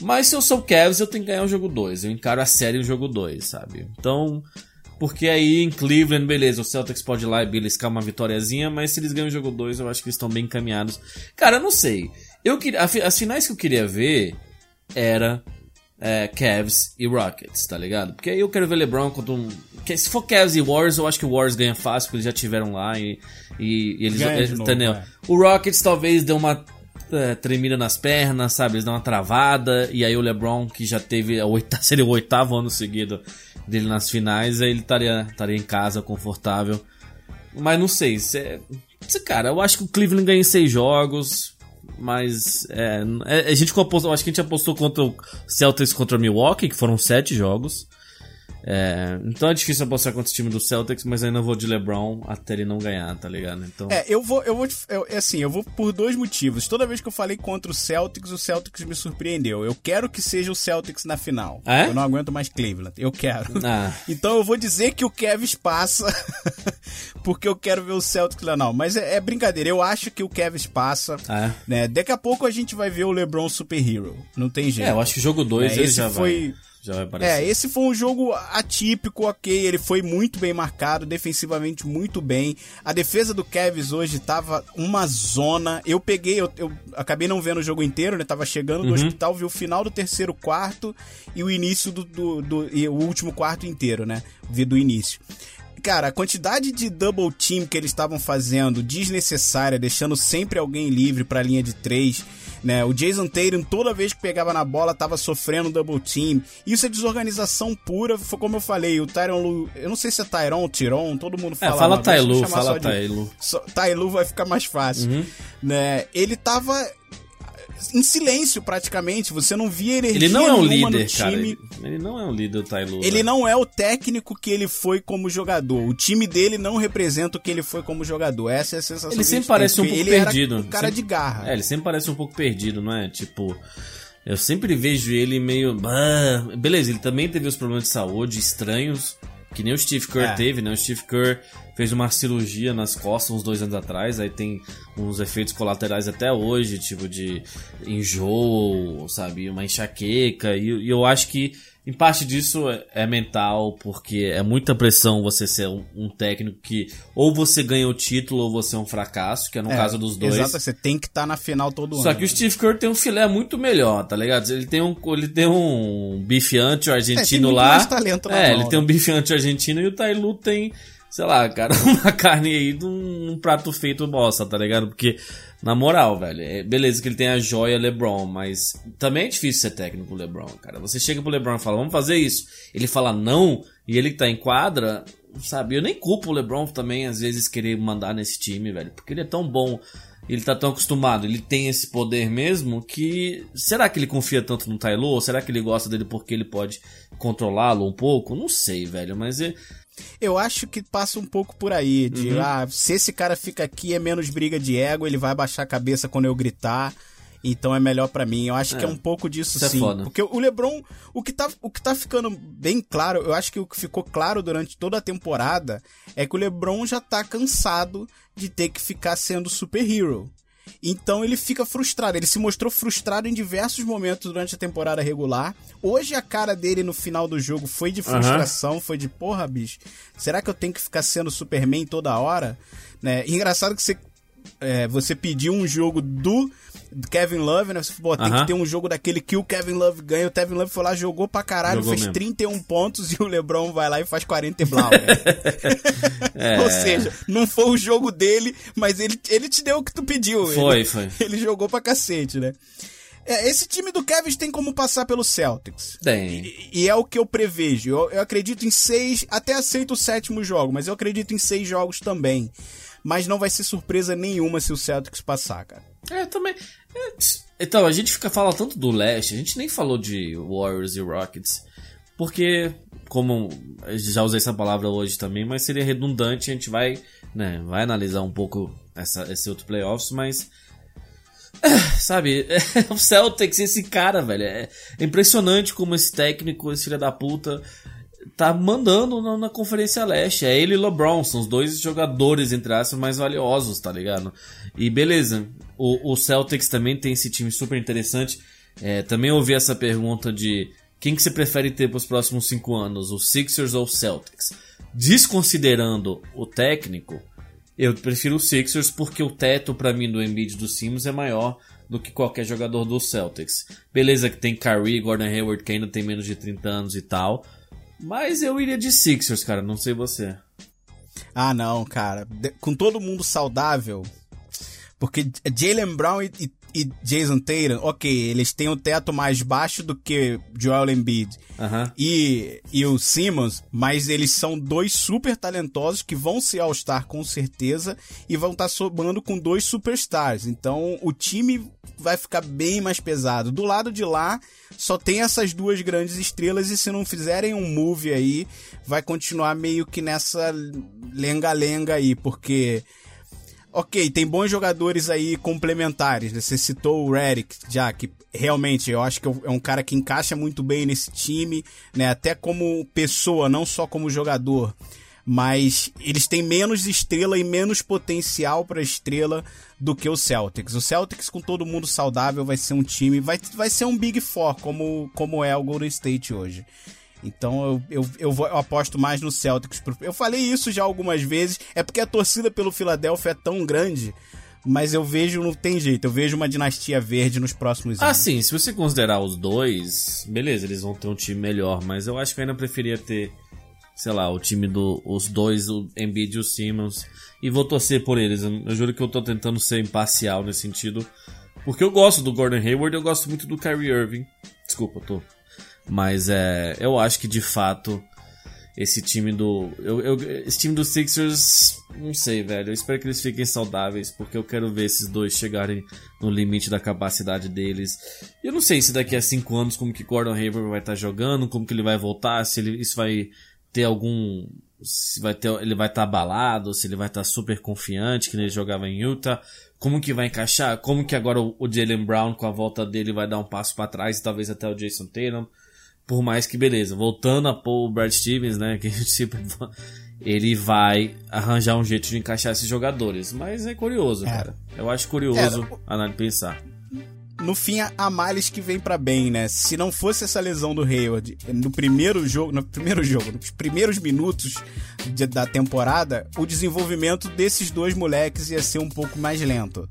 [0.02, 2.04] Mas se eu sou o Cavs, eu tenho que ganhar o jogo 2.
[2.04, 3.88] Eu encaro a série o jogo 2, sabe?
[3.98, 4.43] Então.
[4.99, 8.91] Porque aí em Cleveland, beleza, o Celtics pode ir lá e beliscar uma vitóriazinha, mas
[8.91, 10.99] se eles ganham o jogo 2, eu acho que eles estão bem encaminhados.
[11.36, 12.10] Cara, eu não sei.
[12.43, 14.36] Eu queria, as finais que eu queria ver
[14.95, 15.43] era
[15.99, 18.13] é, Cavs e Rockets, tá ligado?
[18.13, 19.49] Porque aí eu quero ver LeBron contra um.
[19.86, 22.31] se for Cavs e Warriors, eu acho que o Warriors ganha fácil, porque eles já
[22.31, 23.19] tiveram lá e,
[23.60, 24.21] e, e eles.
[24.21, 24.93] Eles- novo, entendeu?
[24.93, 25.03] é.
[25.27, 26.63] O Rockets talvez deu uma
[27.12, 28.75] é, tremida nas pernas, sabe?
[28.75, 32.10] Eles dão uma travada, e aí o LeBron, que já teve a oita, seria o
[32.10, 33.21] oitavo ano seguido
[33.67, 36.80] dele nas finais, aí ele estaria, estaria em casa, confortável.
[37.54, 38.60] Mas não sei, se,
[39.08, 41.56] se, cara, eu acho que o Cleveland ganha em seis jogos,
[41.97, 45.15] mas é, é, a gente apostou, acho que a gente apostou contra o
[45.47, 47.88] Celtics contra o Milwaukee, que foram sete jogos.
[48.67, 52.23] É, então é difícil apostar contra o time do Celtics, mas ainda vou de LeBron
[52.28, 53.63] até ele não ganhar, tá ligado?
[53.63, 56.67] Então, É, eu vou, eu vou, eu, é assim, eu vou por dois motivos.
[56.67, 59.63] Toda vez que eu falei contra o Celtics, o Celtics me surpreendeu.
[59.63, 61.62] Eu quero que seja o Celtics na final.
[61.63, 61.86] É?
[61.86, 62.93] Eu não aguento mais Cleveland.
[62.97, 63.54] Eu quero.
[63.63, 63.93] Ah.
[64.10, 66.06] Então eu vou dizer que o Kevs passa,
[67.23, 68.73] porque eu quero ver o Celtics lá não.
[68.73, 69.69] Mas é, é brincadeira.
[69.69, 71.17] Eu acho que o Kevs passa.
[71.30, 71.51] É.
[71.67, 71.88] Né?
[71.88, 74.15] Daqui a pouco a gente vai ver o LeBron Super Hero.
[74.36, 74.88] Não tem jeito.
[74.88, 76.56] é, eu acho que jogo 2 É, ele esse já foi- vai.
[76.86, 77.32] Já vai aparecer.
[77.43, 79.52] É, esse foi um jogo atípico, ok.
[79.65, 82.56] Ele foi muito bem marcado, defensivamente muito bem.
[82.84, 85.82] A defesa do Cavs hoje tava uma zona.
[85.86, 88.24] Eu peguei, eu, eu acabei não vendo o jogo inteiro, né?
[88.24, 90.95] Tava chegando do hospital, vi o final do terceiro quarto
[91.36, 94.21] e o início do, do, do- e o último quarto inteiro, né?
[94.50, 95.19] Vi do início.
[95.82, 101.24] Cara, a quantidade de double team que eles estavam fazendo, desnecessária, deixando sempre alguém livre
[101.24, 102.26] pra linha de três,
[102.65, 102.84] né?
[102.84, 106.41] O Jason Tatum, toda vez que pegava na bola, tava sofrendo double team.
[106.65, 110.19] Isso é desorganização pura, foi como eu falei, o Tyron Lu, eu não sei se
[110.21, 111.78] é Tyron ou Tyron, todo mundo É, fala.
[111.78, 113.32] fala uma vez, Tailu, fala Tailu.
[113.73, 115.25] Tailu vai ficar mais fácil, Uhum.
[115.62, 116.06] né?
[116.13, 116.73] Ele tava
[117.93, 121.33] em silêncio praticamente, você não via energia Ele não é um líder, cara.
[121.33, 123.03] Ele, ele não é um líder, o Tailu.
[123.03, 123.23] Ele né?
[123.23, 125.88] não é o técnico que ele foi como jogador.
[125.88, 128.49] O time dele não representa o que ele foi como jogador.
[128.49, 130.55] Essa é a sensação Ele sempre parece um pouco ele perdido.
[130.55, 131.49] Era um cara Sempre- de garra.
[131.49, 133.09] É, ele sempre parece um pouco perdido, não é?
[133.09, 133.55] Tipo,
[134.25, 135.75] eu sempre vejo ele meio.
[136.57, 139.17] Beleza, ele também teve os problemas de saúde estranhos,
[139.55, 140.35] que nem o Steve Kerr É.
[140.35, 140.71] teve, né?
[140.71, 141.39] O Steve Kerr
[141.75, 144.61] fez uma cirurgia nas costas uns dois anos atrás, aí tem
[144.97, 147.41] uns efeitos colaterais até hoje, tipo de
[147.87, 149.49] enjoo, sabe?
[149.49, 151.53] Uma enxaqueca, e, e eu acho que.
[151.88, 156.58] Em parte disso é- é mental, porque é muita pressão você ser um, um técnico
[156.63, 159.76] que ou você ganha o título ou você é um fracasso, que é no É,
[159.76, 160.34] caso dos dois.
[160.34, 162.17] Exato, você tem que estar na final todo Só ano.
[162.17, 164.50] que o Steve Kerr tem um filé muito melhor, tá ligado?
[164.50, 167.67] Ele tem um, ele tem um bife anti-argentino É, tem muito lá.
[167.69, 168.84] mais talento na é, ele tem né?
[168.84, 170.74] um bife anti-argentino e o Tailu tem,
[171.15, 174.88] sei lá, cara, uma carne aí de um, prato feito bosta, tá ligado?
[174.88, 175.15] Porque,
[175.63, 179.62] na moral, velho, é, beleza que ele tem a joia LeBron, mas também é difícil
[179.62, 180.78] ser técnico LeBron, cara.
[180.78, 182.47] Você chega pro LeBron e fala, vamos fazer isso.
[182.73, 185.06] Ele fala não, e ele que tá em quadra,
[185.39, 185.78] sabe?
[185.78, 189.21] Eu nem culpo o LeBron também, às vezes, querer mandar nesse time, velho, porque ele
[189.21, 189.80] é tão bom.
[190.28, 193.45] Ele tá tão acostumado, ele tem esse poder mesmo que.
[193.54, 194.78] Será que ele confia tanto no?
[195.04, 196.82] Ou será que ele gosta dele porque ele pode
[197.19, 198.36] controlá-lo um pouco?
[198.36, 199.54] Não sei, velho, mas é.
[200.19, 202.10] Eu acho que passa um pouco por aí.
[202.10, 202.41] De, Uhum.
[202.41, 205.67] ah, se esse cara fica aqui é menos briga de ego, ele vai baixar a
[205.67, 206.93] cabeça quando eu gritar.
[207.47, 208.47] Então é melhor pra mim.
[208.47, 208.79] Eu acho É.
[208.79, 209.79] que é um pouco disso Isso é sim.
[209.79, 210.03] foda.
[210.03, 210.81] Porque o LeBron,
[211.13, 214.03] o que, tá, o que tá ficando bem claro, eu acho que o que ficou
[214.03, 215.81] claro durante toda a temporada
[216.15, 220.27] é que o LeBron já tá cansado de ter que ficar sendo super hero.
[220.82, 222.17] Então ele fica frustrado.
[222.17, 225.56] Ele se mostrou frustrado em diversos momentos durante a temporada regular.
[225.82, 229.80] Hoje a cara dele no final do jogo foi de frustração, foi de porra, bicho.
[230.17, 232.58] Será que eu tenho que ficar sendo Superman toda hora?
[233.01, 233.23] Né?
[233.28, 233.97] E engraçado que você
[234.60, 236.49] é, você pediu um jogo do
[237.10, 237.84] Kevin Love, né?
[237.84, 238.39] Você falou, tem Aham.
[238.41, 240.27] que ter um jogo daquele que o Kevin Love ganha.
[240.27, 242.13] O Kevin Love foi lá, jogou pra caralho, Jogou fez mesmo.
[242.13, 244.89] 31 pontos e o LeBron vai lá e faz 40 e blau?
[246.38, 246.60] É.
[246.60, 250.03] Ou seja, não foi o jogo dele, mas ele, ele te deu o que tu
[250.03, 250.45] pediu.
[250.47, 251.10] Foi, ele, foi.
[251.21, 252.53] Ele jogou pra cacete, né?
[253.25, 255.97] É, esse time do Kevin tem como passar pelo Celtics.
[256.01, 256.45] Tem.
[256.45, 257.89] E, e é o que eu prevejo.
[257.89, 261.67] Eu, eu acredito em seis, até aceito o sétimo jogo, mas eu acredito em seis
[261.67, 262.51] jogos também.
[263.03, 265.83] Mas não vai ser surpresa nenhuma se o Celtics passar, cara.
[266.11, 266.53] É, também.
[266.95, 267.13] é,
[267.59, 271.01] então, a gente fica fala tanto do leste, a gente nem falou de Warriors e
[271.01, 271.63] Rockets.
[272.17, 272.73] Porque,
[273.09, 273.49] como
[273.89, 276.97] já usei essa palavra hoje também, mas seria redundante, a gente vai,
[277.33, 280.49] né, vai analisar um pouco essa, esse outro playoffs, mas.
[281.61, 282.47] Ah, Sabe,
[282.89, 287.61] o Celtics, esse cara, velho, é é impressionante como esse técnico, esse filho da puta,
[288.35, 290.45] tá mandando na, na Conferência Leste.
[290.45, 294.33] É ele e LeBron, são os dois jogadores, entre aspas, mais valiosos, tá ligado?
[294.77, 298.39] E beleza, o, o Celtics também tem esse time super interessante.
[298.81, 303.11] É, também ouvi essa pergunta de quem que você prefere ter pros próximos cinco anos,
[303.11, 304.53] o Sixers ou o Celtics?
[304.93, 307.21] Desconsiderando o técnico,
[307.77, 311.57] eu prefiro o Sixers porque o teto pra mim do Embiid do Simmons é maior
[311.89, 313.65] do que qualquer jogador do Celtics.
[313.93, 317.45] Beleza que tem Kyrie, Gordon Hayward que ainda tem menos de 30 anos e tal,
[317.99, 320.35] mas eu iria de Sixers, cara, não sei você.
[321.33, 322.27] Ah, não, cara.
[322.59, 324.03] Com todo mundo saudável.
[324.99, 329.81] Porque Jalen Brown e, e- e Jason Tatum, ok, eles têm um teto mais baixo
[329.81, 331.38] do que Joel Embiid
[331.97, 337.23] e, e o Simmons, mas eles são dois super talentosos que vão ser All-Star com
[337.23, 340.45] certeza e vão estar somando com dois superstars.
[340.45, 341.65] Então o time
[341.97, 343.53] vai ficar bem mais pesado.
[343.53, 344.38] Do lado de lá,
[344.77, 348.45] só tem essas duas grandes estrelas e se não fizerem um move aí,
[348.85, 350.53] vai continuar meio que nessa
[351.13, 352.83] lenga-lenga aí, porque
[353.77, 356.31] Ok, tem bons jogadores aí complementares.
[356.31, 356.39] né?
[356.39, 360.33] Você citou o Redick, já que realmente eu acho que é um cara que encaixa
[360.33, 361.61] muito bem nesse time,
[361.93, 362.07] né?
[362.07, 364.73] Até como pessoa, não só como jogador.
[365.25, 369.43] Mas eles têm menos estrela e menos potencial para estrela
[369.77, 370.73] do que o Celtics.
[370.73, 373.19] O Celtics, com todo mundo saudável, vai ser um time.
[373.19, 376.65] Vai, vai ser um Big Four, como, como é o Golden State hoje.
[377.25, 379.81] Então eu, eu, eu, vou- eu aposto mais no Celtics.
[380.01, 381.59] Eu falei isso já algumas vezes.
[381.73, 384.13] É porque a torcida pelo Philadelphia é tão grande.
[384.67, 386.05] Mas eu vejo, não tem jeito.
[386.05, 388.17] Eu vejo uma dinastia verde nos próximos Ah, anos.
[388.17, 392.17] sim, se você considerar os dois, beleza, eles vão ter um time melhor, mas eu
[392.17, 393.31] acho que eu ainda preferia ter,
[393.95, 397.05] sei lá, o time do os dois, o Embiid e o Simmons,
[397.43, 398.41] e vou torcer por eles.
[398.41, 401.05] Eu, eu juro que eu tô tentando ser imparcial nesse sentido,
[401.63, 404.25] porque eu gosto do Gordon Hayward, eu gosto muito do Kyrie Irving.
[404.65, 405.21] Desculpa, eu tô.
[405.89, 408.04] Mas é, eu acho que de fato
[408.78, 412.69] esse time do eu, eu- esse time do Sixers, não sei, velho.
[412.69, 415.84] Eu espero que eles fiquem saudáveis, porque eu quero ver esses dois chegarem
[416.21, 417.98] no limite da capacidade deles.
[418.43, 421.48] Eu não sei se daqui a cinco anos como que Gordon Hayward vai estar jogando,
[421.48, 423.30] como que ele vai voltar, se ele, isso vai
[423.71, 424.45] ter algum
[424.82, 428.50] se vai ter ele vai estar abalado, se ele vai estar super confiante que ele
[428.50, 429.41] jogava em Utah,
[429.80, 433.13] como que vai encaixar, como que agora o, o Jalen Brown com a volta dele
[433.13, 435.48] vai dar um passo para trás e talvez até o Jason Tatum.
[436.07, 438.77] Por mais que, beleza, voltando a pôr o Brad Stevens, né?
[438.81, 439.39] Que a gente sempre
[440.21, 443.33] ele vai arranjar um jeito de encaixar esses jogadores.
[443.33, 444.55] Mas é curioso, cara.
[444.77, 445.39] Eu acho curioso
[445.87, 446.61] Era- a pensar.
[447.41, 449.47] no fim, há males que vem pra bem, né?
[449.49, 453.99] Se não fosse essa lesão do Hayward no primeiro jogo, no primeiro jogo, nos primeiros
[453.99, 454.55] minutos
[455.13, 459.87] de- da temporada, o desenvolvimento desses dois moleques ia ser um pouco mais lento.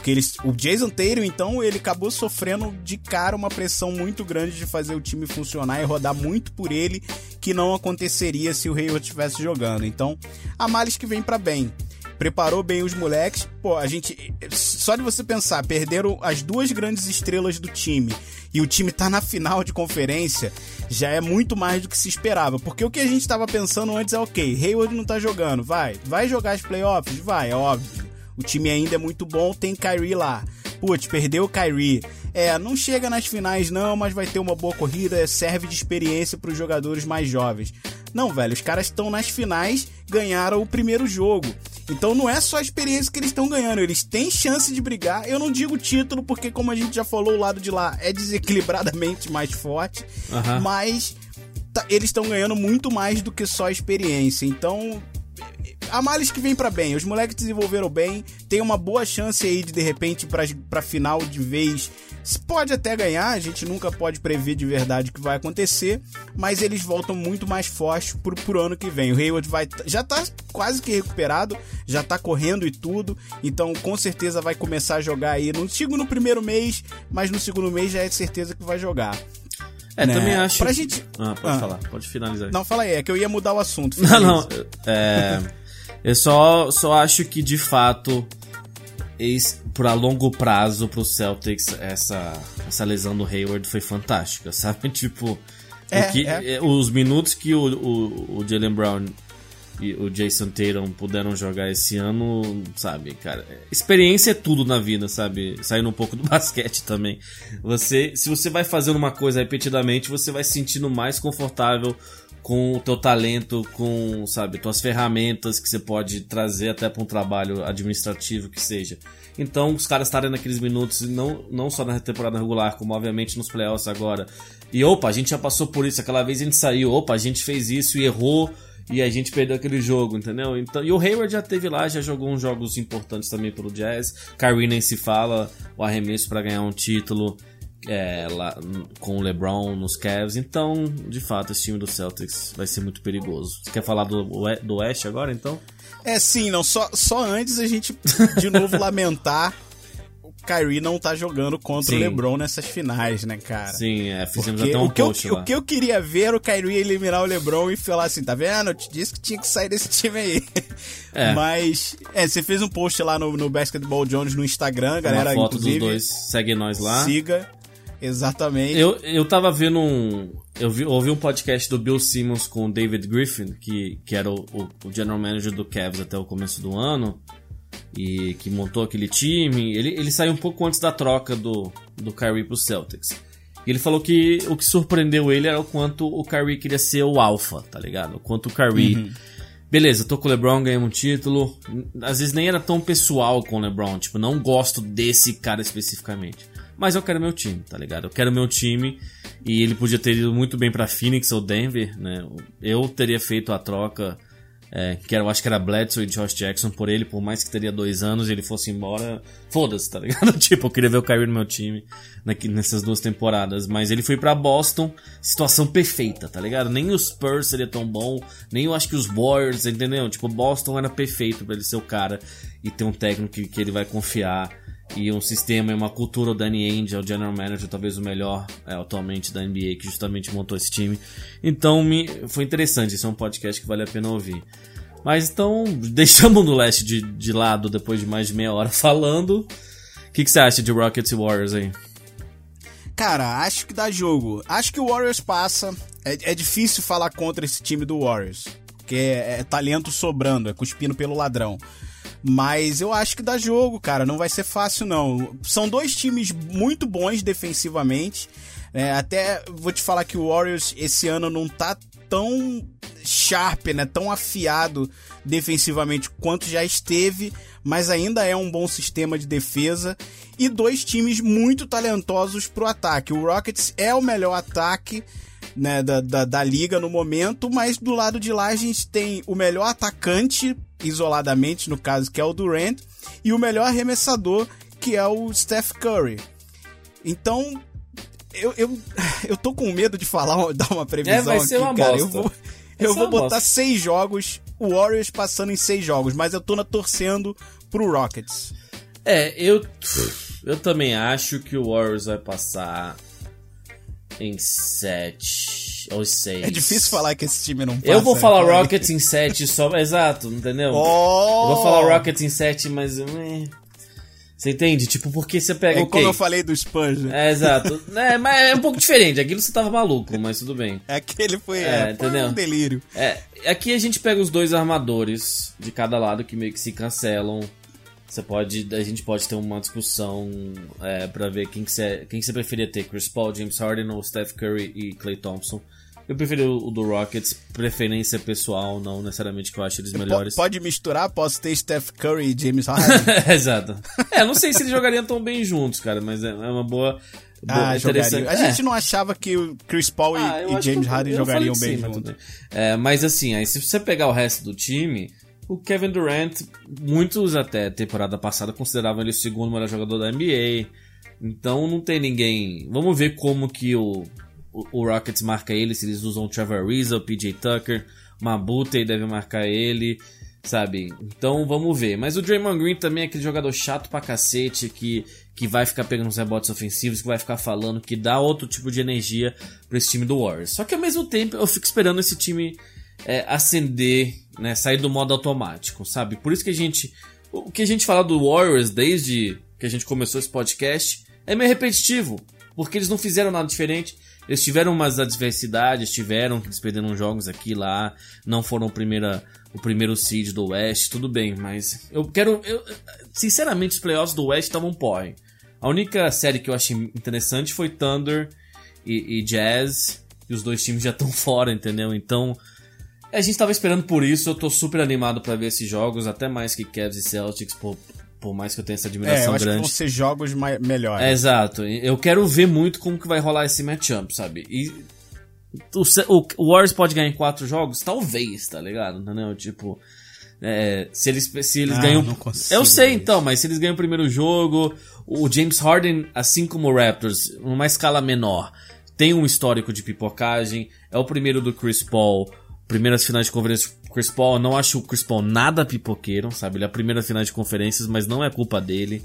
[0.00, 4.56] Porque eles, o Jason Tatum, então, ele acabou sofrendo de cara uma pressão muito grande
[4.56, 7.02] de fazer o time funcionar e rodar muito por ele,
[7.38, 9.84] que não aconteceria se o Hayward estivesse jogando.
[9.84, 10.18] Então,
[10.58, 11.70] há males que vem pra bem
[12.18, 13.48] preparou bem os moleques.
[13.62, 14.34] Pô, a gente.
[14.50, 18.14] Só de você pensar, perderam as duas grandes estrelas do time
[18.52, 20.52] e o time tá na final de conferência,
[20.88, 22.58] já é muito mais do que se esperava.
[22.58, 25.96] Porque o que a gente tava pensando antes é ok, Hayward não tá jogando, vai.
[26.04, 27.18] Vai jogar as playoffs?
[27.20, 28.09] Vai, é óbvio.
[28.40, 30.42] O time ainda é muito bom, tem Kyrie lá.
[30.80, 32.02] Putz, perdeu o Kyrie.
[32.32, 36.38] É, não chega nas finais não, mas vai ter uma boa corrida, serve de experiência
[36.38, 37.72] para os jogadores mais jovens.
[38.14, 41.46] Não, velho, os caras estão nas finais, ganharam o primeiro jogo.
[41.90, 45.28] Então não é só a experiência que eles estão ganhando, eles têm chance de brigar.
[45.28, 48.12] Eu não digo título, porque como a gente já falou, o lado de lá é
[48.12, 50.60] desequilibradamente mais forte, Aham.
[50.60, 51.14] mas
[51.74, 54.46] tá- eles estão ganhando muito mais do que só a experiência.
[54.46, 55.02] Então,
[55.90, 56.94] há males que vem pra bem.
[56.94, 61.20] Os moleques desenvolveram bem, tem uma boa chance aí de de repente pra, pra final
[61.20, 61.90] de vez
[62.22, 66.00] Se pode até ganhar, a gente nunca pode prever de verdade o que vai acontecer,
[66.36, 69.12] mas eles voltam muito mais fortes pro, pro ano que vem.
[69.12, 73.96] O Hayward vai, já tá quase que recuperado, já tá correndo e tudo, então com
[73.96, 75.52] certeza vai começar a jogar aí.
[75.52, 79.18] Não digo no primeiro mês, mas no segundo mês já é certeza que vai jogar.
[80.02, 80.14] É, né?
[80.14, 80.58] também acho.
[80.58, 81.04] Pra gente.
[81.18, 81.58] Ah, pode Ah.
[81.60, 82.50] falar, pode finalizar.
[82.52, 83.96] Não, fala aí, é que eu ia mudar o assunto.
[84.02, 84.42] Não, não.
[84.42, 84.66] finaliza.
[84.86, 85.40] É,
[86.02, 88.26] eu só, só acho que, de fato,
[89.74, 92.32] pra longo prazo pro Celtics, essa,
[92.66, 94.88] essa lesão do Hayward foi fantástica, sabe?
[94.88, 95.38] Tipo,
[95.90, 96.54] É, que- é.
[96.54, 99.04] é, os minutos que o, o, o Jalen Brown
[99.80, 105.08] e o Jason Tatum puderam jogar esse ano, sabe, cara, experiência é tudo na vida,
[105.08, 105.56] sabe?
[105.62, 107.18] Saindo um pouco do basquete também.
[107.62, 111.96] Você, se você vai fazendo uma coisa repetidamente, você vai se sentindo mais confortável
[112.42, 117.06] com o teu talento, com, sabe, tuas ferramentas que você pode trazer até para um
[117.06, 118.98] trabalho administrativo que seja.
[119.38, 123.48] Então, os caras estarem naqueles minutos, não, não só na temporada regular, como obviamente nos
[123.48, 124.26] playoffs agora.
[124.72, 127.18] E opa, a gente já passou por isso, aquela vez a gente saiu, opa, a
[127.18, 128.50] gente fez isso e errou
[128.90, 130.56] e a gente perdeu aquele jogo, entendeu?
[130.56, 134.12] Então, e o Hayward já teve lá, já jogou uns jogos importantes também pelo Jazz.
[134.38, 137.36] Kyrie nem se fala, o arremesso para ganhar um título
[137.88, 138.58] é, lá,
[138.98, 140.36] com o LeBron nos Cavs.
[140.36, 143.60] Então, de fato, esse time do Celtics vai ser muito perigoso.
[143.62, 144.24] Você quer falar do,
[144.62, 145.58] do West agora, então?
[146.04, 147.96] É sim, não, só, só antes a gente
[148.38, 149.54] de novo lamentar
[150.50, 151.96] Kyrie não tá jogando contra Sim.
[151.96, 153.72] o LeBron nessas finais, né, cara?
[153.72, 155.40] Sim, é, fizemos Porque até um o, que eu, post lá.
[155.40, 158.34] o que eu queria ver era o Kyrie eliminar o LeBron e falar assim, tá
[158.34, 158.70] vendo?
[158.70, 160.42] Eu te disse que tinha que sair desse time aí.
[161.12, 161.32] É.
[161.34, 165.42] Mas, é, você fez um post lá no, no Basketball Jones no Instagram, galera, Uma
[165.42, 167.04] foto inclusive, dos dois, segue nós lá.
[167.04, 167.48] siga.
[168.00, 168.78] Exatamente.
[168.78, 170.32] Eu, eu tava vendo um.
[170.58, 174.30] Eu vi, ouvi um podcast do Bill Simmons com o David Griffin, que, que era
[174.30, 177.20] o, o, o general manager do Cavs até o começo do ano,
[177.96, 179.76] e que montou aquele time.
[179.76, 183.10] Ele, ele saiu um pouco antes da troca do, do Kyrie pro Celtics.
[183.66, 187.02] E ele falou que o que surpreendeu ele era o quanto o Kyrie queria ser
[187.02, 188.16] o alfa, tá ligado?
[188.16, 189.12] O quanto o Kyrie.
[189.70, 191.56] Beleza, tô com o LeBron, ganhei um título.
[192.02, 196.50] Às vezes nem era tão pessoal com o LeBron, tipo, não gosto desse cara especificamente.
[196.76, 198.04] Mas eu quero meu time, tá ligado?
[198.04, 198.98] Eu quero meu time
[199.44, 202.26] e ele podia ter ido muito bem pra Phoenix ou Denver, né?
[202.60, 204.18] Eu teria feito a troca,
[204.72, 207.42] é, que era, eu acho que era Bledsoe e Josh Jackson por ele, por mais
[207.42, 210.32] que teria dois anos e ele fosse embora, foda-se, tá ligado?
[210.38, 211.84] tipo, eu queria ver o Kyrie no meu time
[212.48, 216.70] nessas duas temporadas, mas ele foi pra Boston, situação perfeita, tá ligado?
[216.70, 218.20] Nem os Spurs seria tão bom,
[218.52, 220.08] nem eu acho que os Warriors, entendeu?
[220.08, 222.20] Tipo, Boston era perfeito pra ele ser o cara
[222.62, 224.50] e ter um técnico que, que ele vai confiar
[224.96, 226.30] e um sistema e uma cultura.
[226.30, 229.84] O Danny Ainge é o general manager, talvez o melhor é, atualmente da NBA, que
[229.84, 230.98] justamente montou esse time.
[231.42, 232.94] Então me, foi interessante.
[232.94, 234.42] Esse é um podcast que vale a pena ouvir.
[235.04, 239.46] Mas então, deixamos no leste de, de lado depois de mais de meia hora falando.
[240.08, 241.70] O que, que você acha de Rockets e Warriors aí?
[242.96, 244.42] Cara, acho que dá jogo.
[244.46, 245.74] Acho que o Warriors passa.
[246.04, 248.44] É, é difícil falar contra esse time do Warriors.
[248.76, 251.56] Porque é, é talento sobrando, é cuspindo pelo ladrão.
[252.22, 254.04] Mas eu acho que dá jogo, cara.
[254.04, 255.36] Não vai ser fácil, não.
[255.42, 258.28] São dois times muito bons defensivamente.
[258.72, 261.76] É, até vou te falar que o Warriors esse ano não tá
[262.08, 262.64] tão
[263.02, 263.86] sharp, né?
[263.86, 264.88] Tão afiado
[265.24, 267.32] defensivamente quanto já esteve,
[267.64, 269.96] mas ainda é um bom sistema de defesa.
[270.38, 273.12] E dois times muito talentosos pro ataque.
[273.12, 275.02] O Rockets é o melhor ataque
[275.56, 279.22] né, da, da, da liga no momento, mas do lado de lá a gente tem
[279.26, 282.80] o melhor atacante, isoladamente, no caso, que é o Durant,
[283.24, 284.46] e o melhor arremessador,
[284.78, 286.18] que é o Steph Curry.
[287.04, 287.60] Então,
[288.32, 288.78] eu, eu,
[289.28, 291.92] eu tô com medo de falar, dar uma previsão É, vai ser aqui, uma cara.
[291.92, 292.04] bosta.
[292.04, 292.32] Eu vou,
[292.78, 293.40] eu vou botar bosta.
[293.40, 297.36] seis jogos, o Warriors passando em seis jogos, mas eu tô na torcendo
[297.70, 298.52] pro Rockets.
[299.04, 299.64] É, eu,
[300.44, 302.96] eu também acho que o Warriors vai passar
[304.20, 306.44] em 7 ou 6.
[306.44, 307.92] É difícil falar que esse time não passa.
[307.92, 308.20] Eu vou né?
[308.20, 308.62] falar Fala aí.
[308.62, 309.74] Rockets em 7 só.
[309.76, 310.72] Exato, entendeu?
[310.74, 311.48] Oh!
[311.48, 312.98] Eu vou falar Rockets em 7, mas.
[312.98, 313.44] eh,
[314.36, 314.86] Você entende?
[314.86, 317.28] Tipo, porque você pega É o como eu falei do Spurs, né?
[317.28, 317.80] É, exato.
[317.94, 319.20] É, mas é um pouco diferente.
[319.20, 320.80] Aquilo você tava maluco, mas tudo bem.
[320.86, 322.80] Aquele foi, É, é, foi um delírio.
[322.94, 326.72] É, aqui a gente pega os dois armadores de cada lado que meio que se
[326.72, 327.40] cancelam.
[328.10, 330.28] Você pode, a gente pode ter uma discussão
[330.82, 333.88] é, para ver quem que você, quem que você preferia ter, Chris Paul, James Harden
[333.90, 335.60] ou Steph Curry e Klay Thompson.
[336.08, 340.34] Eu preferi o do Rockets, preferência pessoal, não necessariamente que eu acho eles melhores.
[340.34, 341.08] Po- Pode misturar?
[341.08, 342.96] Posso ter Steph Curry e James Harden?
[343.32, 343.76] Exato.
[344.10, 346.98] É, não sei se eles jogariam tão bem juntos, cara, mas é é uma boa.
[347.44, 348.26] boa ah, interessante.
[348.26, 348.50] A É.
[348.50, 351.84] gente não achava que o Chris Paul e, Ah, e James Harden jogariam bem sim,
[351.84, 352.12] juntos.
[352.50, 355.12] É, mas assim, aí se você pegar o resto do time,
[355.50, 356.42] o Kevin Durant,
[356.80, 360.68] muitos até temporada passada consideravam ele o segundo melhor jogador da NBA.
[361.20, 362.68] Então não tem ninguém.
[362.70, 364.04] Vamos ver como que o,
[364.52, 367.84] o, o Rockets marca ele, se eles usam o Trevor Ariza, o PJ Tucker,
[368.22, 369.98] Mabute deve marcar ele,
[370.44, 370.94] sabe?
[371.02, 371.96] Então vamos ver.
[371.96, 375.82] Mas o Draymond Green também é aquele jogador chato pra cacete que, que vai ficar
[375.82, 379.34] pegando os rebotes ofensivos, que vai ficar falando, que dá outro tipo de energia
[379.68, 380.50] pra esse time do Warriors.
[380.50, 382.56] Só que ao mesmo tempo eu fico esperando esse time
[383.04, 384.54] é, acender, né?
[384.54, 386.16] Sair do modo automático, sabe?
[386.16, 386.92] Por isso que a gente.
[387.32, 391.34] O que a gente fala do Warriors desde que a gente começou esse podcast é
[391.34, 392.20] meio repetitivo.
[392.56, 393.96] Porque eles não fizeram nada diferente.
[394.28, 397.94] Eles tiveram umas adversidades, tiveram eles perderam jogos aqui lá,
[398.24, 402.40] não foram o, primeira, o primeiro seed do West, tudo bem, mas eu quero.
[402.44, 402.62] Eu,
[403.12, 405.16] sinceramente, os playoffs do West estavam porre.
[405.60, 408.28] A única série que eu achei interessante foi Thunder
[408.86, 411.92] e, e Jazz, e os dois times já estão fora, entendeu?
[411.94, 412.36] Então,
[413.12, 416.28] a gente tava esperando por isso, eu tô super animado para ver esses jogos, até
[416.28, 417.76] mais que Cavs e Celtics, por,
[418.20, 419.58] por mais que eu tenha essa admiração é, eu acho grande.
[419.58, 421.04] que vão ser jogos mai- melhores.
[421.06, 421.64] É, exato.
[421.64, 424.46] Eu quero ver muito como que vai rolar esse matchup, sabe?
[424.48, 424.68] E
[425.74, 427.80] o, o, o Warriors pode ganhar em quatro jogos?
[427.80, 429.00] Talvez, tá ligado?
[429.00, 429.34] Entendeu?
[429.34, 429.78] Tipo,
[430.40, 432.16] é, se eles, se eles Ah, ganham.
[432.50, 434.74] Eu sei então, mas se eles ganham o primeiro jogo,
[435.06, 438.52] o James Harden, assim como o Raptors, numa escala menor,
[438.96, 442.30] tem um histórico de pipocagem, é o primeiro do Chris Paul,
[442.70, 446.30] primeiras finais de conferência do Chris Paul, eu não acho o Chris Paul nada pipoqueiro,
[446.30, 446.56] sabe?
[446.56, 449.02] Ele é a primeira final de conferências, mas não é culpa dele.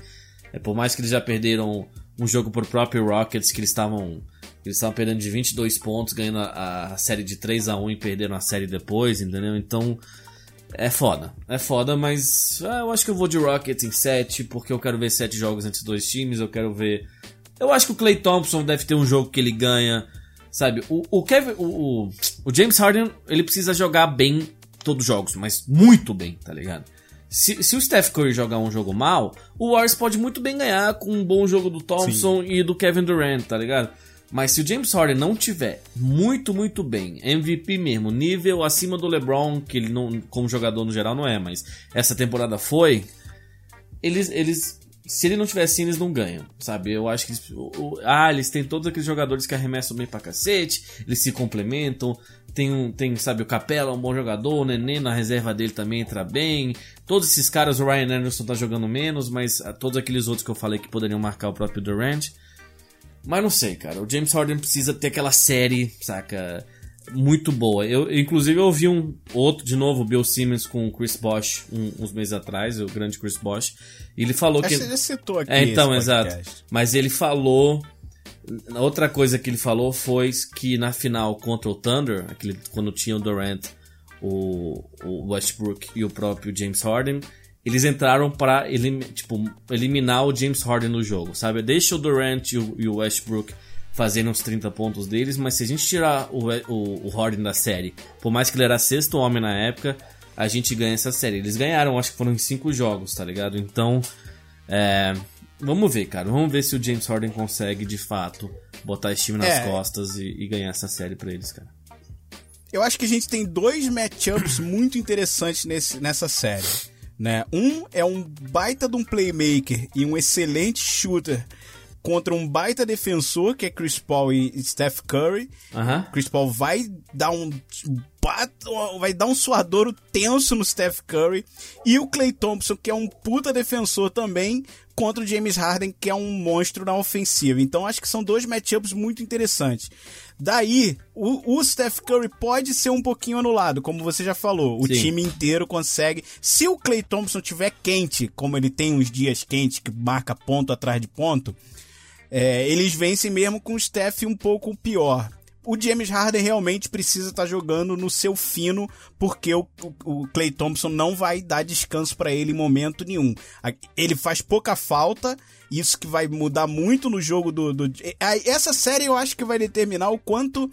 [0.53, 1.87] É por mais que eles já perderam
[2.19, 4.21] um jogo pro próprio Rockets, que eles estavam
[4.63, 7.95] eles estavam perdendo de 22 pontos, ganhando a, a série de 3 a 1 e
[7.95, 9.55] perderam a série depois, entendeu?
[9.57, 9.97] Então,
[10.75, 11.33] é foda.
[11.47, 14.79] É foda, mas ah, eu acho que eu vou de Rockets em 7, porque eu
[14.79, 17.07] quero ver 7 jogos entre os dois times, eu quero ver...
[17.59, 20.07] Eu acho que o Clay Thompson deve ter um jogo que ele ganha,
[20.55, 20.81] sabe?
[20.87, 21.51] O, o Kevin...
[21.57, 22.09] O, o,
[22.45, 24.47] o James Harden, ele precisa jogar bem
[24.85, 26.85] todos os jogos, mas muito bem, tá ligado?
[27.29, 30.93] Se, se o Steph Curry jogar um jogo mal, o Warriors pode muito bem ganhar
[30.93, 33.89] com um bom jogo do Thompson e do Kevin Durant, tá ligado?
[34.31, 39.07] Mas se o James Harden não tiver muito, muito bem, MVP mesmo, nível acima do
[39.07, 43.03] LeBron, que ele não, como jogador no geral não é, mas essa temporada foi,
[44.01, 46.91] eles, eles se ele não tiver assim, eles não ganham, sabe?
[46.91, 50.83] Eu acho que o- ah, eles têm todos aqueles jogadores que arremessam bem pra cacete,
[51.05, 52.17] eles se complementam,
[52.53, 56.01] tem, um, tem sabe, o Capela, um bom jogador, o Nenê na reserva dele também
[56.01, 56.73] entra bem.
[57.05, 60.51] Todos esses caras, o Ryan Anderson tá jogando menos, mas ah, todos aqueles outros que
[60.51, 62.29] eu falei que poderiam marcar o próprio Durant.
[63.27, 64.01] Mas não sei, cara.
[64.01, 66.65] O James Harden precisa ter aquela série, saca?
[67.11, 67.85] Muito boa.
[67.85, 71.65] Eu, inclusive, eu ouvi um outro, de novo, o Bill Simmons com o Chris Bosh
[71.71, 73.75] um- uns meses atrás, o grande Chris Bosh.
[74.17, 74.87] E ele falou Acho que.
[74.87, 76.35] já citou aqui É, então, exato.
[76.71, 77.81] Mas ele falou.
[78.75, 83.15] Outra coisa que ele falou foi que na final contra o Thunder, aquele, quando tinha
[83.15, 83.65] o Durant,
[84.21, 87.19] o, o Westbrook e o próprio James Harden,
[87.65, 91.63] eles entraram para elim, tipo, eliminar o James Harden no jogo, sabe?
[91.63, 93.51] Deixa o Durant e o, e o Westbrook
[93.95, 97.53] fazendo uns 30 pontos deles, mas se a gente tirar o, o, o Harden da
[97.53, 99.95] série, por mais que ele era sexto homem na época,
[100.35, 101.37] a gente ganha essa série.
[101.37, 103.57] Eles ganharam, acho que foram em cinco jogos, tá ligado?
[103.57, 104.01] Então,
[104.67, 105.13] é,
[105.61, 106.29] vamos ver, cara.
[106.29, 108.51] Vamos ver se o James Harden consegue, de fato,
[108.83, 109.65] botar esse time nas É.
[109.65, 111.69] costas e, e ganhar essa série pra eles, cara.
[112.73, 116.67] Eu acho que a gente tem dois matchups muito interessantes nesse, nessa série.
[117.17, 117.45] Né?
[117.53, 118.21] Um é um
[118.51, 121.45] baita de um playmaker e um excelente shooter
[122.05, 125.49] contra um baita defensor, que é Chris Paul e Steph Curry.
[125.73, 126.05] Aham.
[126.13, 127.49] Chris Paul vai dar um
[128.99, 131.45] vai dar um suadouro tenso no Steph Curry
[131.85, 134.63] e o Clay Thompson, que é um puta defensor também,
[134.95, 137.59] contra o James Harden, que é um monstro na ofensiva.
[137.59, 139.89] Então acho que são dois matchups muito interessantes.
[140.39, 144.79] Daí, o, o Steph Curry pode ser um pouquinho anulado, como você já falou.
[144.79, 144.93] O Sim.
[144.93, 146.23] time inteiro consegue.
[146.41, 150.73] Se o Clay Thompson tiver quente, como ele tem uns dias quentes que marca ponto
[150.73, 151.55] atrás de ponto,
[152.37, 155.29] é, eles vencem mesmo com o Steph um pouco pior.
[155.67, 160.51] O James Harden realmente precisa estar jogando no seu fino, porque o, o, o Clay
[160.51, 163.33] Thompson não vai dar descanso para ele em momento nenhum.
[163.97, 165.35] Ele faz pouca falta,
[165.71, 167.85] isso que vai mudar muito no jogo do, do.
[168.19, 170.69] a- Essa série eu acho que vai determinar o quanto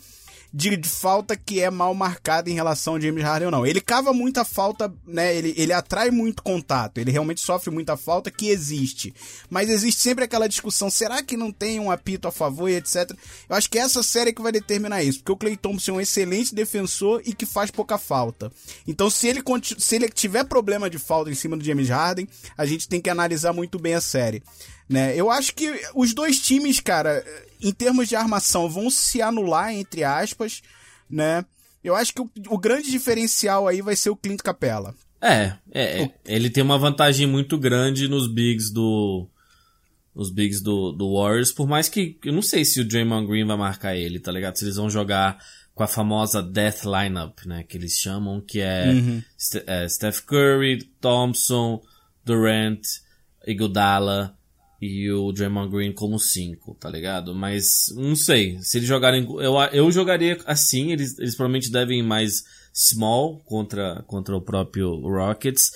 [0.52, 3.66] de, de falta que é mal marcada em relação ao James Harden ou não.
[3.66, 5.34] Ele cava muita falta, né?
[5.34, 6.98] Ele, ele atrai muito contato.
[6.98, 9.14] Ele realmente sofre muita falta que existe.
[9.48, 13.10] Mas existe sempre aquela discussão: será que não tem um apito a favor e etc.
[13.48, 15.20] Eu acho que essa série é que vai determinar isso.
[15.20, 18.52] Porque o Clay Thompson é um excelente defensor e que faz pouca falta.
[18.86, 19.42] Então, se ele,
[19.78, 23.08] se ele tiver problema de falta em cima do James Harden, a gente tem que
[23.08, 24.42] analisar muito bem a série.
[24.92, 25.16] Né?
[25.16, 27.24] Eu acho que os dois times, cara,
[27.60, 30.60] em termos de armação, vão se anular, entre aspas,
[31.08, 31.44] né?
[31.82, 34.94] Eu acho que o, o grande diferencial aí vai ser o Clint Capella.
[35.20, 39.28] É, é, é, ele tem uma vantagem muito grande nos bigs do
[40.14, 43.46] os bigs do, do Warriors, por mais que eu não sei se o Draymond Green
[43.46, 44.56] vai marcar ele, tá ligado?
[44.56, 45.38] Se eles vão jogar
[45.74, 49.22] com a famosa death lineup, né, que eles chamam, que é, Uhum.
[49.38, 51.80] Ste- é, Steph Curry, Thompson,
[52.22, 52.82] Durant,
[53.46, 54.36] Iguodala
[54.82, 57.32] e o Draymond Green como cinco, tá ligado?
[57.32, 62.02] Mas não sei, se eles jogarem, eu, eu jogaria assim, eles, eles provavelmente devem ir
[62.02, 62.42] mais
[62.74, 65.70] small contra, contra o próprio Rockets.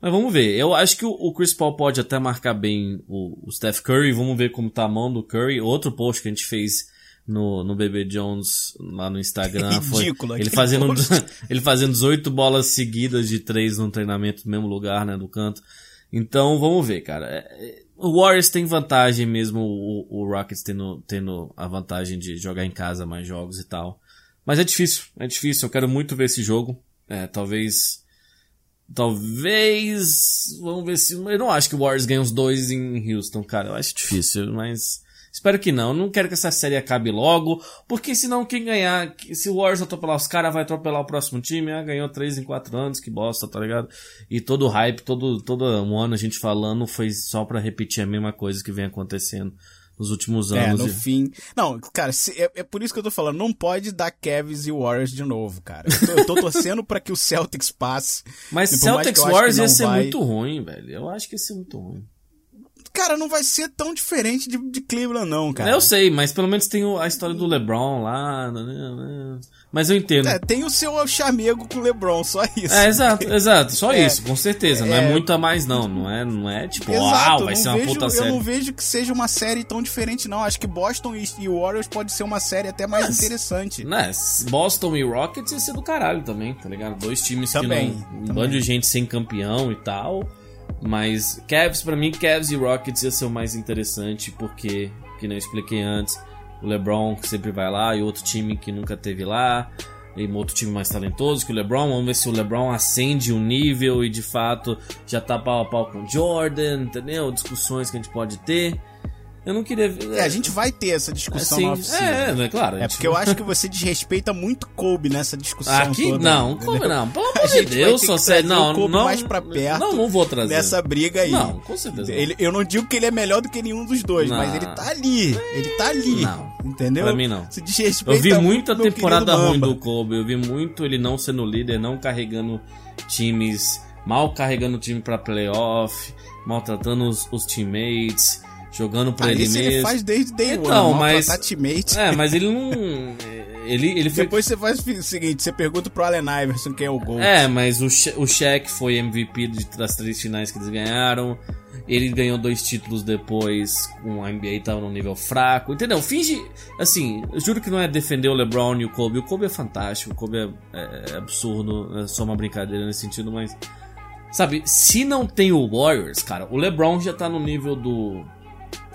[0.00, 0.56] Mas vamos ver.
[0.56, 4.12] Eu acho que o, o Chris Paul pode até marcar bem o, o Steph Curry.
[4.12, 5.60] Vamos ver como tá a mão do Curry.
[5.60, 6.86] Outro post que a gente fez
[7.26, 10.86] no, no BB Jones lá no Instagram foi Ridículo ele fazendo,
[11.50, 15.60] ele fazendo 18 bolas seguidas de três no treinamento no mesmo lugar, né, do canto.
[16.12, 17.26] Então vamos ver, cara.
[17.26, 22.36] É, é, O Warriors tem vantagem mesmo, o, o Rockets tendo, tendo a vantagem de
[22.36, 24.00] jogar em casa mais jogos e tal.
[24.44, 25.66] Mas é difícil, é difícil.
[25.66, 26.82] Eu quero muito ver esse jogo.
[27.08, 28.04] É, talvez.
[28.92, 30.58] Talvez.
[30.60, 31.14] Vamos ver se.
[31.14, 33.68] Eu não acho que o Warriors ganhe os dois em Houston, cara.
[33.68, 35.01] Eu acho difícil, mas.
[35.32, 35.94] Espero que não.
[35.94, 37.64] Não quero que essa série acabe logo.
[37.88, 39.14] Porque senão quem ganhar.
[39.32, 41.72] Se o Warriors atropelar os caras, vai atropelar o próximo time.
[41.72, 43.88] Ah, ganhou 3 em 4 anos, que bosta, tá ligado?
[44.30, 48.02] E todo o hype, todo, todo um ano a gente falando foi só pra repetir
[48.04, 49.54] a mesma coisa que vem acontecendo
[49.98, 50.80] nos últimos É, anos.
[50.80, 51.30] no E- fim.
[51.56, 54.66] Não, cara, se- é, é por isso que eu tô falando, não pode dar Cavs
[54.66, 55.86] e Warriors de novo, cara.
[55.88, 58.22] Eu tô, eu tô torcendo pra que o Celtics passe.
[58.50, 60.90] Mas Celtics Warriors ia ser vai- muito ruim, velho.
[60.90, 62.04] Eu acho que ia ser muito ruim.
[62.92, 65.70] Cara, não vai ser tão diferente de, de Cleveland, não, cara.
[65.70, 68.50] Eu sei, mas pelo menos tem a história do LeBron lá.
[68.52, 69.40] né, né.
[69.72, 70.28] Mas eu entendo.
[70.28, 72.74] É, É, tem o seu chamego com o LeBron, só isso.
[72.74, 73.72] exato, exato.
[73.72, 74.04] Só É.
[74.06, 74.84] isso, com certeza.
[74.84, 75.88] Não é, muito a mais, não.
[75.88, 78.28] Não é, não é tipo, Exato, uau, vai eu ser uma vejo, puta eu série.
[78.30, 80.44] não vejo que seja uma série tão diferente, não.
[80.44, 83.84] Acho que Boston e, e Warriors pode ser uma série até mais Mas- interessante.
[83.86, 84.10] Né,
[84.50, 86.98] Boston e Rockets ia ser do caralho também, tá ligado?
[86.98, 88.04] Dois times Também, que não.
[88.04, 88.34] Um também.
[88.34, 90.28] bando de gente sem campeão e tal.
[90.82, 95.32] Mas Cavs, pra mim, Cavs e Rockets ia ser o mais interessante, porque, que eu
[95.32, 96.20] expliquei antes,
[96.60, 99.70] o LeBron que sempre vai lá e outro time que nunca teve lá.
[100.14, 101.88] E um outro time mais talentoso que o LeBron.
[101.88, 104.76] Vamos ver se o LeBron acende o nível e de fato
[105.06, 107.32] já tá pau a pau com o Jordan, entendeu?
[107.32, 108.78] Discussões que a gente pode ter.
[109.44, 110.18] Eu não queria ver.
[110.18, 112.76] É, a gente vai ter essa discussão assim, na é, é, claro.
[112.76, 116.22] a É porque eu acho que você desrespeita muito Kobe nessa discussão Aqui toda.
[116.22, 116.72] não, entendeu?
[116.78, 117.08] como não?
[117.10, 118.48] Pelo amor de Deus, só sério.
[118.48, 119.04] Não, Kobe não.
[119.04, 120.54] mais pra perto Não, não vou trazer.
[120.54, 121.32] Nessa briga aí.
[121.32, 122.12] Não, com certeza.
[122.12, 124.36] Ele, eu não digo que ele é melhor do que nenhum dos dois, Não.
[124.36, 125.36] mas ele tá ali.
[125.54, 126.20] Ele tá ali.
[126.22, 126.52] Não.
[126.64, 127.04] Entendeu?
[127.04, 127.50] Pra mim, não.
[127.50, 130.16] Se desrespeita Eu vi muito muita meu temporada ruim do Kobe.
[130.16, 132.60] Eu vi muito ele não sendo líder, não carregando
[133.08, 136.14] times, mal carregando o time pra playoff,
[136.46, 138.40] maltratando os, os teammates,
[138.72, 139.58] jogando pra Ah, ele mesmo.
[139.58, 141.98] ele faz desde day Então, one, mas- teammate.
[141.98, 142.70] É, mas ele não.
[143.66, 144.24] Ele, ele foi.
[144.24, 147.20] Depois você faz o seguinte, você pergunta pro Allen Iverson quem é o gol.
[147.20, 147.86] É, mas o,
[148.20, 149.48] o Shaq foi MVP
[149.78, 151.38] das três finais que eles ganharam.
[151.86, 155.72] Ele ganhou dois títulos depois, com a NBA tava num nível fraco.
[155.74, 156.00] Entendeu?
[156.00, 156.40] Finge.
[156.78, 159.18] Assim, eu juro que não é defender o LeBron e o Kobe.
[159.18, 163.00] O Kobe é fantástico, o Kobe é, é- é absurdo, é só uma brincadeira nesse
[163.00, 163.56] sentido, mas.
[164.32, 168.24] Sabe, se não tem o Warriors, cara, o LeBron já tá no nível do.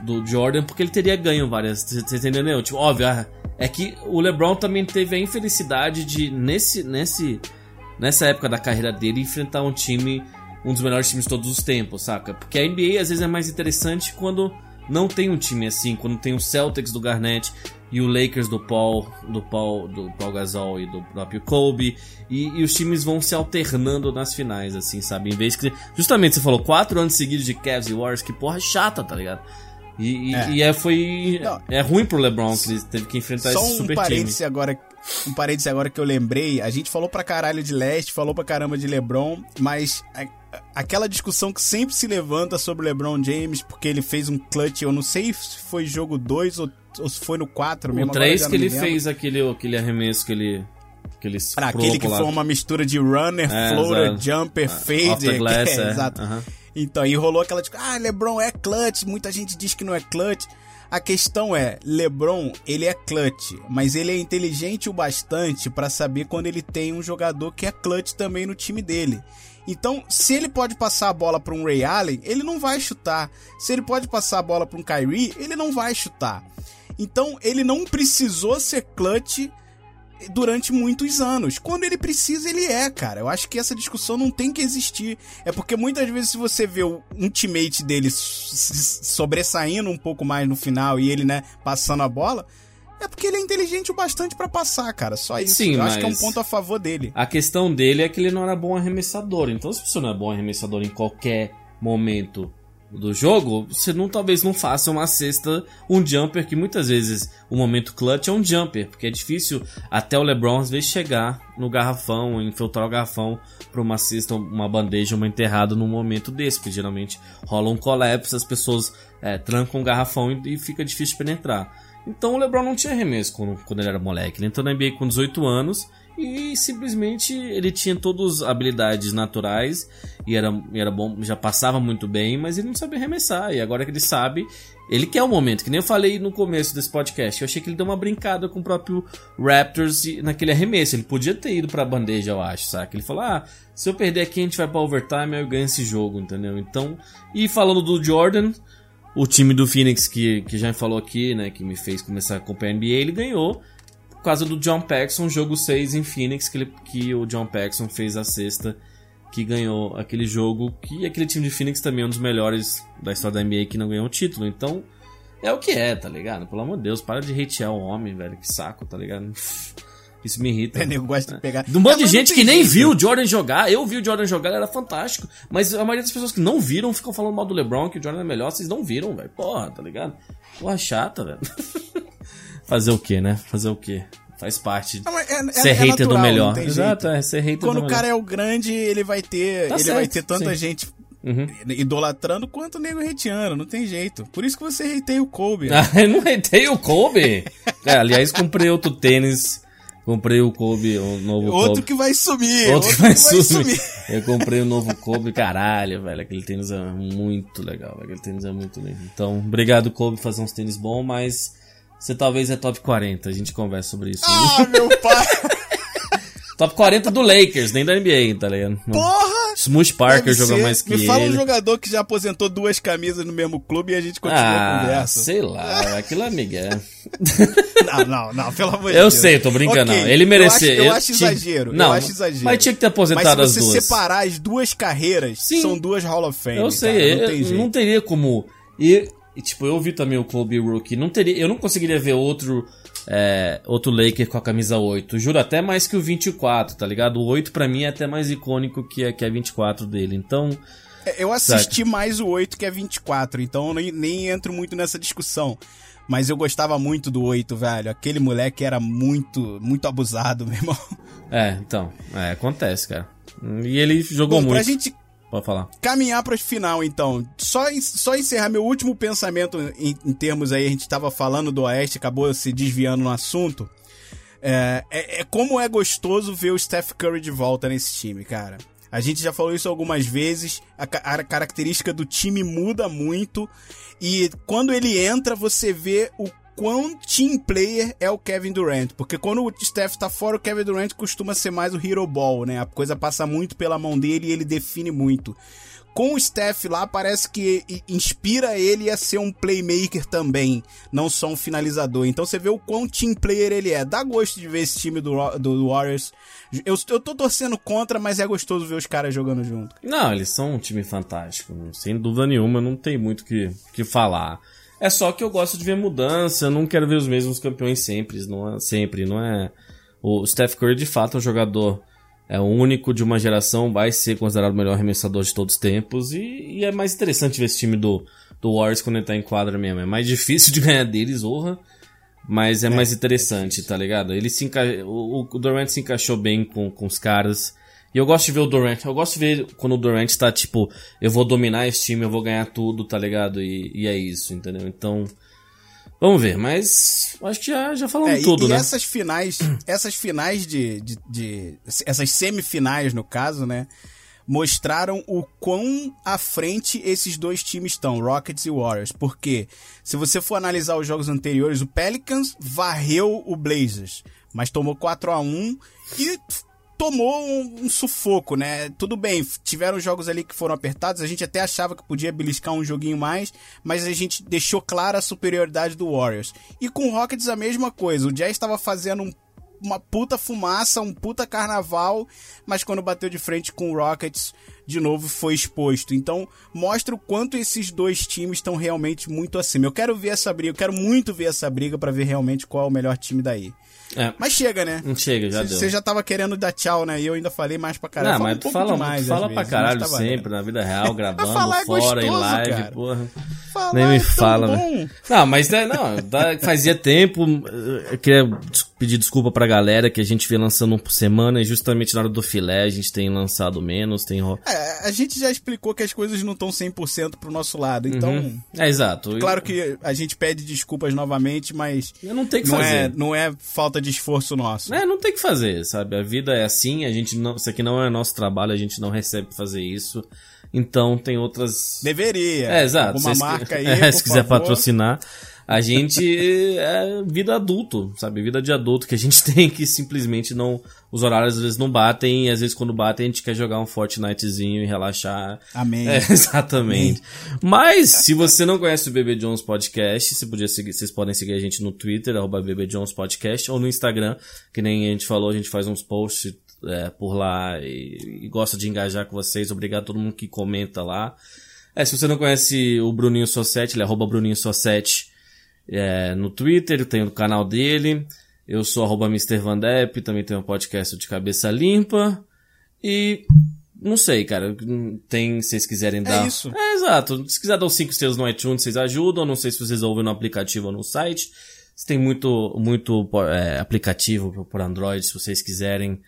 [0.04, 1.84] Do Jordan, porque ele teria ganho várias.
[1.84, 2.62] Você entendeu?
[2.62, 3.26] Tipo, óbvio, ah,
[3.58, 7.40] é que o LeBron também teve a infelicidade de, nesse, nesse,
[8.00, 10.24] nessa época da carreira dele, enfrentar um time,
[10.64, 12.34] um dos melhores times de todos os tempos, saca?
[12.34, 14.54] Porque a NBA às vezes é mais interessante quando
[14.90, 17.52] não tem um time assim, quando tem o Celtics do Garnett
[17.92, 21.98] e o Lakers do Paul, do Paul, do Paul Gasol e do próprio Kobe,
[22.30, 25.30] e, e os times vão se alternando nas finais, assim, sabe?
[25.30, 25.72] Em vez que.
[25.96, 29.42] Justamente você falou quatro anos seguidos de Cavs e Warriors, que porra chata, tá ligado?
[30.00, 30.50] E, É.
[30.52, 31.40] e é, foi.
[31.44, 31.62] Não.
[31.70, 33.96] É ruim pro LeBron que ele teve que enfrentar Só esse um super time.
[33.96, 34.80] parêntese agora,
[35.28, 36.62] um parêntese agora que eu lembrei.
[36.62, 40.28] A gente falou pra caralho de leste, falou pra caramba de LeBron, mas a-
[40.76, 44.82] aquela discussão que sempre se levanta sobre o LeBron James, porque ele fez um clutch,
[44.84, 46.70] eu não sei se foi jogo 2 ou,
[47.00, 48.08] ou se foi no 4 mesmo.
[48.08, 48.80] O agora 3 já que ele lembro.
[48.88, 50.66] fez aquele, aquele arremesso que ele.
[51.20, 52.22] Que ele Ah, furou aquele que lado.
[52.24, 54.22] foi uma mistura de runner, É, floater, exato.
[54.22, 55.38] jumper, Off fader.
[55.40, 55.90] glass, é, é.
[55.90, 56.22] exato.
[56.22, 56.44] Aham.
[56.80, 60.00] Então, e rolou aquela de, ah, LeBron é clutch, muita gente diz que não é
[60.00, 60.46] clutch.
[60.92, 66.26] A questão é, LeBron, ele é clutch, mas ele é inteligente o bastante pra saber
[66.26, 69.20] quando ele tem um jogador que é clutch também no time dele.
[69.68, 73.32] Então, se ele pode passar a bola pra um Ray Allen, ele não vai chutar.
[73.58, 76.44] Se ele pode passar a bola pra um Kyrie, ele não vai chutar.
[77.00, 79.50] Então, ele não precisou ser clutch
[80.32, 81.58] durante muitos anos.
[81.60, 83.20] Quando ele precisa, ele é, cara.
[83.22, 85.18] Eu acho que essa discussão não tem que existir.
[85.46, 87.02] É porque muitas vezes, se você vê o-
[87.34, 92.46] teammate dele sobressaindo um pouco mais no final e ele, né, passando a bola,
[93.00, 95.16] é porque ele é inteligente o bastante pra passar, cara.
[95.16, 95.56] Só isso.
[95.56, 97.12] Sim, Eu acho que é um ponto a favor dele.
[97.14, 99.50] A questão dele é que ele não era bom arremessador.
[99.50, 102.52] Então, se você não é bom arremessador em qualquer momento
[102.90, 107.56] do jogo, você não talvez não faça uma cesta, um jumper, que muitas vezes o
[107.56, 109.62] momento clutch é um jumper, porque é difícil
[109.92, 113.40] até o LeBron às vezes chegar no garrafão, infiltrar o garrafão
[113.72, 118.36] para uma cesta, uma bandeja, uma enterrada num momento desse, porque geralmente rola um collapse,
[118.36, 121.72] as pessoas é, trancam o garrafão e, e fica difícil penetrar.
[122.08, 124.40] Então o LeBron não tinha arremesso quando, quando ele era moleque.
[124.40, 129.88] Ele entrou na NBA com 18 anos e simplesmente ele tinha todas as habilidades naturais
[130.26, 133.54] e era, era bom, já passava muito bem, mas ele não sabia arremessar.
[133.54, 134.46] E agora que ele sabe,
[134.90, 137.42] ele quer o momento, que nem eu falei no começo desse podcast.
[137.42, 139.06] Eu achei que ele deu uma brincada com o próprio
[139.38, 140.96] Raptors naquele arremesso.
[140.96, 142.96] Ele podia ter ido pra bandeja, eu acho, sabe?
[142.96, 143.46] Ele falou: ah,
[143.76, 146.58] se eu perder aqui, a gente vai pra overtime, aí eu ganho esse jogo, entendeu?
[146.58, 146.98] Então,
[147.36, 148.54] e falando do Jordan,
[149.16, 152.38] o time do Phoenix, que, que já falou aqui, né, que me fez começar a
[152.38, 153.62] acompanhar a NBA, ele ganhou
[154.28, 158.16] causa do John Paxson, jogo 6 em Phoenix, que, ele, que o John Paxson fez
[158.18, 158.78] a sexta,
[159.32, 163.12] que ganhou aquele jogo, que aquele time de Phoenix também é um dos melhores da
[163.12, 164.46] história da NBA que não ganhou o título.
[164.46, 164.84] Então,
[165.44, 166.46] é o que é, tá ligado?
[166.48, 169.32] Pelo amor de Deus, para de hatear o homem, velho, que saco, tá ligado?
[170.26, 170.82] Isso me irrita.
[170.82, 171.62] É, nego gosta de pegar.
[171.64, 172.70] De um monte É, de não gente que nem jeito.
[172.72, 173.72] viu o Jordan jogar.
[173.72, 175.28] Eu vi o Jordan jogar, ele era fantástico.
[175.50, 178.04] Mas a maioria das pessoas que não viram ficam falando mal do LeBron, que o
[178.04, 178.52] Jordan é melhor.
[178.52, 179.30] Vocês não viram, velho.
[179.30, 180.18] Porra, tá ligado?
[180.60, 181.40] Porra chata, velho.
[182.68, 183.40] Fazer o que, né?
[183.48, 184.04] Fazer o que?
[184.40, 185.02] Faz parte.
[185.04, 186.48] Não, mas é- é- ser é hater do natural, melhor.
[186.48, 187.96] não tem Exato, é ser hater Quando do o melhor.
[187.96, 189.68] cara é o grande, ele vai ter.
[189.70, 190.56] Tá ele certo, vai ter tanta sim.
[190.56, 190.88] gente
[191.24, 191.48] Uhum.
[191.70, 194.26] idolatrando quanto o nego hateando, não tem jeito.
[194.32, 195.70] Por isso que você hateia o Kobe.
[195.74, 197.44] Ah, eu não retei o Kobe.
[197.84, 199.66] Cara, aliás, comprei outro tênis.
[200.06, 201.82] Comprei o Kobe, o novo Outro Kobe.
[201.82, 202.70] que vai sumir.
[202.74, 203.78] Outro que vai sumir.
[204.08, 206.22] Eu comprei o novo Kobe, caralho, velho.
[206.22, 208.00] Aquele tênis é muito legal.
[208.02, 209.00] Aquele tênis é muito lindo.
[209.14, 211.57] Então, obrigado, Kobe, por fazer uns tênis bons, mas
[212.00, 213.30] você talvez é top 40.
[213.30, 214.24] A gente conversa sobre isso.
[214.26, 215.26] Ah, meu pai!
[216.58, 218.80] Top 40 do Lakers, nem da NBA, tá ligado?
[218.92, 219.54] Porra!
[219.56, 220.58] Smush Parker ser.
[220.64, 221.36] mais que Me fala um ele.
[221.36, 224.80] jogador que já aposentou duas camisas no mesmo clube e a gente continua a ah,
[224.82, 225.20] conversa.
[225.20, 226.70] sei lá, aquilo é Miguel.
[227.86, 229.14] Não, não, não, pelo amor de Eu Deus.
[229.14, 229.92] sei, tô brincando.
[229.92, 230.10] Ok, não.
[230.10, 230.74] Ele merecia.
[230.74, 231.72] Eu acho, eu ele acho tinha- exagero.
[231.74, 232.44] Não, eu acho exagero.
[232.44, 233.84] Mas tinha que ter aposentado Mas as se você duas.
[233.86, 235.62] separar as duas carreiras, Sim.
[235.62, 236.58] são duas Hall of Fame.
[236.58, 238.46] Eu sei, cara, não eu- tem não teria como.
[238.80, 239.08] E,
[239.38, 240.96] e, tipo, eu vi também o Kobe Rookie.
[240.96, 242.68] Não teria, eu não conseguiria ver outro
[243.08, 245.18] é, outro Laker com a camisa 8.
[245.20, 247.18] Juro, até mais que o 24, tá ligado?
[247.20, 250.16] O 8 pra mim é até mais icônico que a, que a 24 dele.
[250.16, 250.50] Então,
[251.06, 254.76] É, Eu assisti mais o 8 que é 24, então eu nem, nem entro muito
[254.76, 255.58] nessa discussão.
[256.10, 257.92] Mas eu gostava muito do 8, velho.
[257.92, 260.78] Aquele moleque era muito, muito abusado, meu irmão.
[261.30, 263.08] é, então, é, acontece, cara.
[263.64, 264.66] E ele jogou Bom, pra muito.
[264.66, 264.96] gente
[265.30, 265.68] Pode falar.
[265.82, 267.28] caminhar para final, então.
[267.38, 271.64] Só, só encerrar meu último pensamento em, em termos aí, a gente tava falando do
[271.64, 273.70] Oeste, acabou se desviando no assunto.
[274.42, 278.58] É, é, é como é gostoso ver o Steph Curry de volta nesse time, cara.
[278.92, 280.62] A gente já falou isso algumas vezes.
[280.78, 283.50] A, a característica do time muda muito.
[284.00, 288.90] E quando ele entra, você vê o quão team player é o Kevin Durant.
[288.98, 292.46] Porque quando o Steph tá fora, o Kevin Durant costuma ser mais o hero ball,
[292.46, 292.60] né?
[292.60, 295.38] A coisa passa muito pela mão dele e ele define muito.
[295.94, 301.28] Com o Steph lá, parece que inspira ele a ser um playmaker também, não só
[301.28, 302.06] um finalizador.
[302.06, 303.84] Então você vê o quão team player ele é.
[303.84, 306.14] Dá gosto de ver esse time do, do Warriors.
[306.64, 309.76] Eu, eu tô torcendo contra, mas é gostoso ver os caras jogando junto.
[309.82, 313.84] Não, eles são um time fantástico, sem dúvida nenhuma, não tem muito o que, que
[313.84, 314.40] falar.
[314.80, 317.80] É só que eu gosto de ver mudança, eu não quero ver os mesmos campeões
[317.80, 319.52] sempre, não é, sempre, não é...
[320.02, 321.82] O Steph Curry, de fato, é um jogador
[322.30, 325.60] é o único de uma geração, vai ser considerado o melhor arremessador de todos os
[325.60, 328.06] tempos, e, e é mais interessante ver esse time do,
[328.42, 329.80] do Warriors quando ele tá em quadra mesmo.
[329.80, 331.58] É mais difícil de ganhar deles, honra,
[332.28, 334.14] mas é, mais interessante, tá ligado?
[334.14, 334.62] Ele se enca...
[334.86, 337.56] o, o Durant se encaixou bem com, com os caras.
[337.94, 338.84] E eu gosto de ver o Durant.
[338.86, 340.70] Eu gosto de ver quando o Durant tá tipo,
[341.02, 343.42] eu vou dominar esse time, eu vou ganhar tudo, tá ligado?
[343.42, 344.68] E, e é isso, entendeu?
[344.68, 345.06] Então,
[346.00, 346.38] vamos ver.
[346.38, 348.56] Mas acho que já, já falamos É, tudo, e, né?
[348.58, 353.68] essas finais, essas finais de, de, de- essas semifinais no caso, né,
[354.28, 358.92] mostraram o quão à frente esses dois times estão, Rockets e Warriors.
[358.92, 359.48] Porque
[359.84, 365.10] se você for analisar os jogos anteriores, o Pelicans varreu o Blazers, mas tomou 4
[365.12, 365.58] a 1
[365.98, 366.20] e
[366.78, 368.70] tomou um, um sufoco, né?
[368.78, 372.54] Tudo bem, tiveram jogos ali que foram apertados, a gente até achava que podia beliscar
[372.54, 376.34] um joguinho mais, mas a gente deixou clara a superioridade do Warriors.
[376.62, 379.14] E com o Rockets a mesma coisa, o Jazz estava fazendo um-
[379.60, 382.08] uma puta fumaça, um puta carnaval,
[382.46, 384.32] mas quando bateu de frente com o Rockets,
[384.68, 385.96] de novo foi exposto.
[385.96, 389.66] Então, mostra o quanto esses dois times estão realmente muito acima.
[389.66, 392.66] Eu quero ver essa briga, eu quero muito ver essa briga para ver realmente qual
[392.66, 393.52] é o melhor time daí.
[393.96, 394.14] É.
[394.18, 394.82] Mas chega, né?
[394.84, 395.58] Não chega, já deu.
[395.58, 397.00] Você já tava querendo dar tchau, né?
[397.00, 398.18] E eu ainda falei mais pra caralho.
[398.18, 400.64] Não, mas um tu fala, demais, tu fala pra vezes, caralho tá sempre, na vida
[400.64, 402.72] real, gravando, falar é fora, em gostoso, live, cara.
[402.72, 403.08] porra.
[403.54, 404.90] Falar Nem me é fala, velho.
[405.10, 407.26] Não, mas né, não, fazia tempo.
[407.92, 408.30] Eu queria
[408.80, 412.02] pedir desculpa pra galera que a gente vem lançando um por semana e justamente na
[412.02, 414.20] hora do filé a gente tem lançado menos, tem.
[414.46, 417.88] É, a gente já explicou que as coisas não estão 100% pro nosso lado.
[417.88, 419.18] Então, É, exato.
[419.20, 422.76] claro que a gente pede desculpas novamente, mas Eu não tenho que não fazer.
[422.76, 424.74] é, não é falta de esforço nosso.
[424.74, 425.96] É, não tem que fazer, sabe?
[425.96, 427.36] A vida é assim, a gente não.
[427.36, 430.04] Isso aqui não é nosso trabalho, a gente não recebe fazer isso.
[430.54, 431.80] Então tem outras.
[431.84, 432.50] Deveria.
[432.52, 433.00] É, exato.
[433.00, 434.40] Se- marca aí, é, se quiser favor.
[434.42, 435.00] patrocinar.
[435.48, 438.22] A gente é vida adulto, sabe?
[438.22, 440.62] Vida de adulto que a gente tem que simplesmente não.
[440.92, 443.60] Os horários às vezes não batem e às vezes quando batem a gente quer jogar
[443.60, 445.40] um Fortnitezinho e relaxar.
[445.54, 445.88] Amém.
[445.88, 447.02] É, exatamente.
[447.42, 451.34] Mas, se você não conhece o BB Jones Podcast, você podia seguir, vocês podem seguir
[451.34, 454.18] a gente no Twitter, arroba BB Jones Podcast, ou no Instagram,
[454.54, 456.34] que nem a gente falou, a gente faz uns posts
[456.66, 459.50] é, por lá e, e gosta de engajar com vocês.
[459.50, 461.16] Obrigado a todo mundo que comenta lá.
[461.74, 465.16] É, se você não conhece o Bruninho Sossetti, ele é arroba Bruninho Sossetti
[465.70, 468.06] é, no Twitter, tem o canal dele.
[468.48, 469.38] Eu sou arroba Mr.
[469.38, 472.24] Van Depp, também tenho um podcast de cabeça limpa.
[472.84, 473.26] E
[473.80, 474.56] não sei, cara.
[475.10, 476.26] Tem, se vocês quiserem dar.
[476.26, 476.50] isso.
[476.56, 477.28] É, exato.
[477.30, 479.26] Se quiser dar os 5 estrelas no iTunes, vocês ajudam.
[479.26, 481.30] Não sei se vocês ouvem no aplicativo ou no site.
[481.76, 486.00] Se tem muito, muito é, aplicativo por- por Android, se vocês quiserem.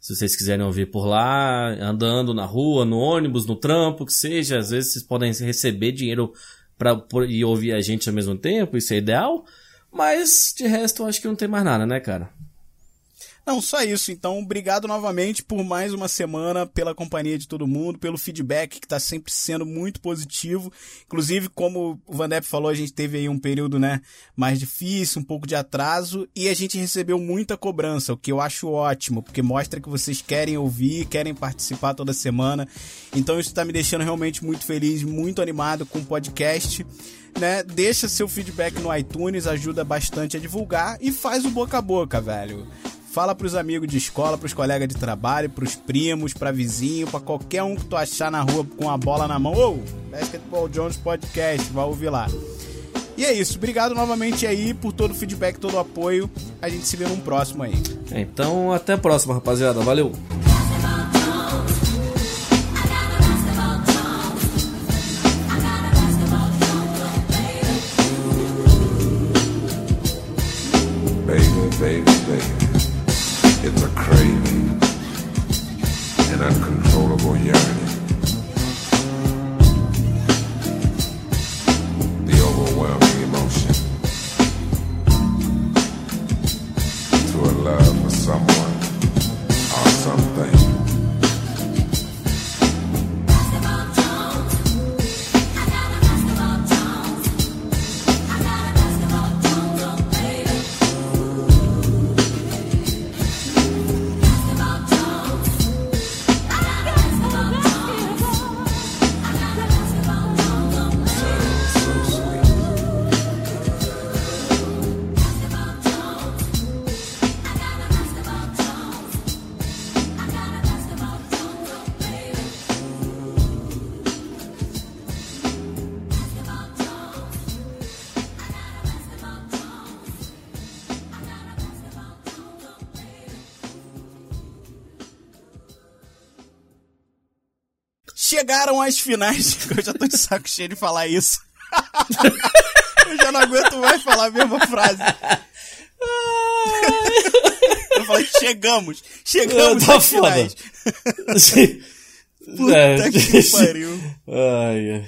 [0.00, 4.56] Se vocês quiserem ouvir por lá, andando na rua, no ônibus, no trampo, que seja,
[4.60, 6.32] às vezes vocês podem receber dinheiro
[6.78, 6.96] pra,
[7.28, 9.44] e ouvir a gente ao mesmo tempo, isso é ideal.
[9.92, 12.30] Mas de resto eu acho que não tem mais nada, né, cara?
[13.48, 14.12] Não, só isso.
[14.12, 18.84] Então, obrigado novamente por mais uma semana, pela companhia de todo mundo, pelo feedback que
[18.84, 20.70] está sempre sendo muito positivo.
[21.06, 24.02] Inclusive, como o Van Depp falou, a gente teve aí um período, né,
[24.36, 28.38] mais difícil, um pouco de atraso, e a gente recebeu muita cobrança, o que eu
[28.38, 32.68] acho ótimo, porque mostra que vocês querem ouvir, querem participar toda semana.
[33.16, 36.84] Então, isso está me deixando realmente muito feliz, muito animado com o podcast.
[37.40, 37.62] Né?
[37.62, 42.20] Deixa seu feedback no iTunes, ajuda bastante a divulgar e faz o boca a boca,
[42.20, 42.66] velho.
[43.18, 47.64] Fala pros amigos de escola, pros colegas de trabalho, pros primos, pra vizinho, pra qualquer
[47.64, 49.54] um que tu achar na rua com a bola na mão.
[49.54, 52.28] Ô, Basketball Jones Podcast, vai ouvir lá.
[53.16, 56.30] E é isso, obrigado novamente aí por todo o feedback, todo o apoio.
[56.62, 57.74] A gente se vê num próximo aí.
[58.12, 59.80] Então, até a próxima, rapaziada.
[59.80, 60.12] Valeu!
[138.58, 139.56] Chegaram as finais.
[139.76, 141.40] Eu já tô de saco cheio de falar isso.
[143.08, 144.98] Eu já não aguento mais falar a mesma frase.
[147.92, 149.02] Eu falei, chegamos.
[149.24, 150.30] Chegamos Tá às foda.
[150.34, 150.56] finais.
[152.56, 154.00] Puta Puta que pariu.
[154.28, 155.04] Ai, ai.